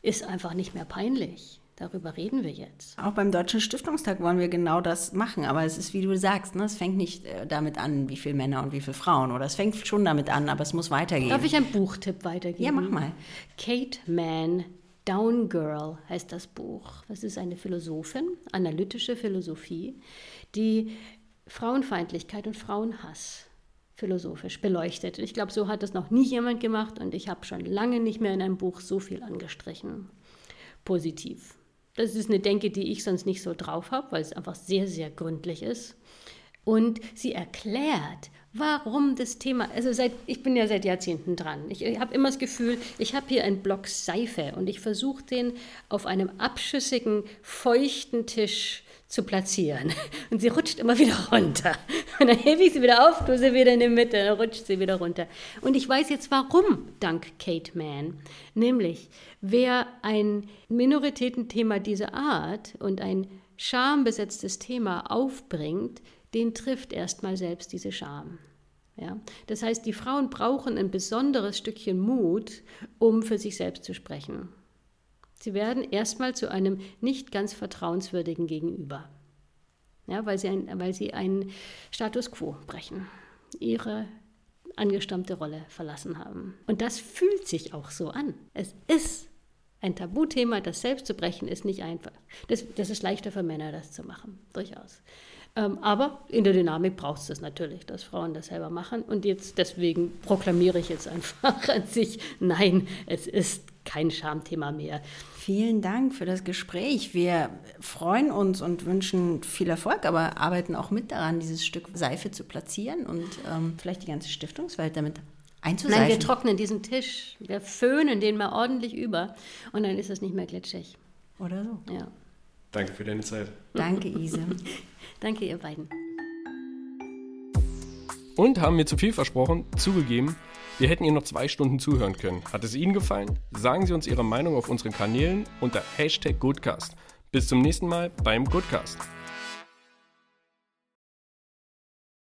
ist 0.00 0.24
einfach 0.24 0.54
nicht 0.54 0.74
mehr 0.74 0.86
peinlich. 0.86 1.60
Darüber 1.76 2.16
reden 2.16 2.42
wir 2.42 2.50
jetzt. 2.50 2.98
Auch 2.98 3.12
beim 3.12 3.32
Deutschen 3.32 3.60
Stiftungstag 3.60 4.20
wollen 4.20 4.38
wir 4.38 4.48
genau 4.48 4.80
das 4.80 5.12
machen. 5.12 5.44
Aber 5.44 5.64
es 5.64 5.76
ist, 5.78 5.94
wie 5.94 6.02
du 6.02 6.16
sagst, 6.16 6.54
ne, 6.54 6.64
es 6.64 6.76
fängt 6.76 6.96
nicht 6.96 7.26
äh, 7.26 7.46
damit 7.46 7.76
an, 7.76 8.08
wie 8.08 8.16
viele 8.16 8.34
Männer 8.34 8.62
und 8.62 8.72
wie 8.72 8.80
viele 8.80 8.94
Frauen. 8.94 9.32
Oder 9.32 9.46
es 9.46 9.56
fängt 9.56 9.86
schon 9.86 10.04
damit 10.04 10.30
an, 10.30 10.48
aber 10.48 10.62
es 10.62 10.72
muss 10.72 10.90
weitergehen. 10.90 11.30
Darf 11.30 11.44
ich 11.44 11.56
einen 11.56 11.70
Buchtipp 11.72 12.24
weitergeben? 12.24 12.64
Ja, 12.64 12.72
mach 12.72 12.88
mal. 12.88 13.12
Kate 13.58 13.98
Mann, 14.06 14.64
Down 15.04 15.48
Girl 15.48 15.98
heißt 16.08 16.30
das 16.30 16.46
Buch. 16.46 17.04
Das 17.08 17.24
ist 17.24 17.38
eine 17.38 17.56
Philosophin, 17.56 18.36
analytische 18.52 19.16
Philosophie, 19.16 20.00
die 20.54 20.96
Frauenfeindlichkeit 21.46 22.46
und 22.46 22.56
Frauenhass 22.56 23.46
philosophisch 23.94 24.60
beleuchtet. 24.60 25.18
Ich 25.18 25.34
glaube, 25.34 25.52
so 25.52 25.68
hat 25.68 25.82
es 25.82 25.92
noch 25.92 26.10
nie 26.10 26.24
jemand 26.24 26.60
gemacht 26.60 26.98
und 26.98 27.14
ich 27.14 27.28
habe 27.28 27.44
schon 27.44 27.60
lange 27.60 28.00
nicht 28.00 28.20
mehr 28.20 28.32
in 28.32 28.42
einem 28.42 28.56
Buch 28.56 28.80
so 28.80 28.98
viel 28.98 29.22
angestrichen. 29.22 30.08
Positiv. 30.84 31.56
Das 31.94 32.14
ist 32.14 32.30
eine 32.30 32.40
Denke, 32.40 32.70
die 32.70 32.90
ich 32.90 33.04
sonst 33.04 33.26
nicht 33.26 33.42
so 33.42 33.54
drauf 33.54 33.90
habe, 33.90 34.12
weil 34.12 34.22
es 34.22 34.32
einfach 34.32 34.54
sehr, 34.54 34.88
sehr 34.88 35.10
gründlich 35.10 35.62
ist. 35.62 35.96
Und 36.64 37.00
sie 37.14 37.32
erklärt, 37.32 38.30
warum 38.52 39.16
das 39.16 39.38
Thema, 39.38 39.70
also 39.74 39.92
seit, 39.92 40.12
ich 40.26 40.42
bin 40.42 40.56
ja 40.56 40.66
seit 40.66 40.84
Jahrzehnten 40.84 41.36
dran. 41.36 41.70
Ich, 41.70 41.82
ich 41.84 41.98
habe 41.98 42.14
immer 42.14 42.28
das 42.28 42.38
Gefühl, 42.38 42.78
ich 42.98 43.14
habe 43.14 43.26
hier 43.28 43.44
einen 43.44 43.62
Block 43.62 43.86
Seife 43.86 44.52
und 44.56 44.68
ich 44.68 44.80
versuche 44.80 45.22
den 45.22 45.54
auf 45.88 46.06
einem 46.06 46.30
abschüssigen, 46.38 47.24
feuchten 47.42 48.26
Tisch 48.26 48.82
zu 49.12 49.24
platzieren. 49.24 49.92
Und 50.30 50.40
sie 50.40 50.48
rutscht 50.48 50.78
immer 50.78 50.98
wieder 50.98 51.28
runter. 51.30 51.76
Und 52.18 52.28
dann 52.28 52.38
hebe 52.38 52.62
ich 52.62 52.72
sie 52.72 52.80
wieder 52.80 53.10
auf, 53.10 53.26
tue 53.26 53.36
sie 53.36 53.52
wieder 53.52 53.74
in 53.74 53.80
die 53.80 53.88
Mitte, 53.88 54.24
dann 54.24 54.38
rutscht 54.38 54.64
sie 54.64 54.80
wieder 54.80 54.96
runter. 54.96 55.26
Und 55.60 55.76
ich 55.76 55.86
weiß 55.86 56.08
jetzt 56.08 56.30
warum, 56.30 56.88
dank 56.98 57.38
Kate 57.38 57.76
Mann. 57.76 58.18
Nämlich, 58.54 59.10
wer 59.42 59.86
ein 60.00 60.48
Minoritätenthema 60.70 61.78
dieser 61.78 62.14
Art 62.14 62.72
und 62.78 63.02
ein 63.02 63.26
schambesetztes 63.58 64.58
Thema 64.58 65.10
aufbringt, 65.10 66.00
den 66.34 66.54
trifft 66.54 66.92
erstmal 66.92 67.36
selbst 67.36 67.72
diese 67.72 67.92
Scham. 67.92 68.38
Ja? 68.96 69.20
Das 69.46 69.62
heißt, 69.62 69.84
die 69.86 69.92
Frauen 69.92 70.30
brauchen 70.30 70.78
ein 70.78 70.90
besonderes 70.90 71.58
Stückchen 71.58 71.98
Mut, 71.98 72.62
um 72.98 73.22
für 73.22 73.38
sich 73.38 73.56
selbst 73.56 73.84
zu 73.84 73.94
sprechen. 73.94 74.48
Sie 75.40 75.54
werden 75.54 75.82
erstmal 75.82 76.34
zu 76.34 76.50
einem 76.50 76.80
nicht 77.00 77.32
ganz 77.32 77.52
vertrauenswürdigen 77.52 78.46
Gegenüber, 78.46 79.08
ja, 80.06 80.24
weil, 80.24 80.38
sie 80.38 80.48
ein, 80.48 80.78
weil 80.78 80.92
sie 80.92 81.14
einen 81.14 81.50
Status 81.90 82.30
quo 82.30 82.56
brechen, 82.66 83.08
ihre 83.58 84.06
angestammte 84.76 85.34
Rolle 85.34 85.64
verlassen 85.68 86.18
haben. 86.18 86.54
Und 86.66 86.80
das 86.80 86.98
fühlt 87.00 87.46
sich 87.48 87.74
auch 87.74 87.90
so 87.90 88.10
an. 88.10 88.34
Es 88.54 88.74
ist 88.86 89.28
ein 89.80 89.96
Tabuthema, 89.96 90.60
das 90.60 90.80
selbst 90.80 91.06
zu 91.06 91.14
brechen, 91.14 91.48
ist 91.48 91.64
nicht 91.64 91.82
einfach. 91.82 92.12
Das, 92.46 92.64
das 92.76 92.88
ist 92.88 93.02
leichter 93.02 93.32
für 93.32 93.42
Männer, 93.42 93.72
das 93.72 93.90
zu 93.90 94.04
machen, 94.04 94.38
durchaus. 94.52 95.02
Ähm, 95.54 95.78
aber 95.82 96.20
in 96.28 96.44
der 96.44 96.54
Dynamik 96.54 96.96
braucht 96.96 97.20
es 97.20 97.26
das 97.26 97.40
natürlich, 97.42 97.84
dass 97.84 98.02
Frauen 98.02 98.32
das 98.32 98.46
selber 98.46 98.70
machen. 98.70 99.02
Und 99.02 99.24
jetzt 99.24 99.58
deswegen 99.58 100.18
proklamiere 100.20 100.78
ich 100.78 100.88
jetzt 100.88 101.08
einfach 101.08 101.68
an 101.68 101.86
sich, 101.86 102.18
nein, 102.40 102.88
es 103.06 103.26
ist 103.26 103.64
kein 103.84 104.10
Schamthema 104.10 104.72
mehr. 104.72 105.02
Vielen 105.36 105.82
Dank 105.82 106.14
für 106.14 106.24
das 106.24 106.44
Gespräch. 106.44 107.14
Wir 107.14 107.50
freuen 107.80 108.30
uns 108.30 108.62
und 108.62 108.86
wünschen 108.86 109.42
viel 109.42 109.68
Erfolg, 109.68 110.06
aber 110.06 110.38
arbeiten 110.38 110.76
auch 110.76 110.90
mit 110.90 111.10
daran, 111.10 111.40
dieses 111.40 111.66
Stück 111.66 111.88
Seife 111.92 112.30
zu 112.30 112.44
platzieren 112.44 113.06
und 113.06 113.26
ähm, 113.50 113.74
vielleicht 113.76 114.02
die 114.02 114.06
ganze 114.06 114.28
Stiftungswelt 114.28 114.96
damit 114.96 115.20
einzuseifen. 115.60 116.00
Nein, 116.00 116.10
wir 116.10 116.20
trocknen 116.20 116.56
diesen 116.56 116.82
Tisch, 116.82 117.36
wir 117.40 117.60
föhnen 117.60 118.20
den 118.20 118.36
mal 118.36 118.52
ordentlich 118.52 118.94
über 118.94 119.34
und 119.72 119.82
dann 119.82 119.98
ist 119.98 120.10
es 120.10 120.22
nicht 120.22 120.34
mehr 120.34 120.46
glitschig. 120.46 120.96
Oder 121.38 121.64
so. 121.64 121.92
Ja. 121.92 122.06
Danke 122.70 122.94
für 122.94 123.04
deine 123.04 123.20
Zeit. 123.20 123.48
Danke, 123.74 124.08
Ise. 124.08 124.46
Danke, 125.22 125.44
ihr 125.44 125.56
beiden. 125.56 125.88
Und 128.36 128.60
haben 128.60 128.76
wir 128.76 128.86
zu 128.86 128.96
viel 128.96 129.12
versprochen? 129.12 129.64
Zugegeben, 129.76 130.34
wir 130.78 130.88
hätten 130.88 131.04
ihr 131.04 131.12
noch 131.12 131.22
zwei 131.22 131.46
Stunden 131.46 131.78
zuhören 131.78 132.16
können. 132.16 132.42
Hat 132.52 132.64
es 132.64 132.74
Ihnen 132.74 132.92
gefallen? 132.92 133.38
Sagen 133.56 133.86
Sie 133.86 133.92
uns 133.92 134.08
Ihre 134.08 134.24
Meinung 134.24 134.56
auf 134.56 134.68
unseren 134.68 134.90
Kanälen 134.90 135.44
unter 135.60 135.82
Hashtag 135.96 136.40
Goodcast. 136.40 136.96
Bis 137.30 137.46
zum 137.46 137.62
nächsten 137.62 137.86
Mal 137.86 138.10
beim 138.24 138.44
Goodcast. 138.46 138.98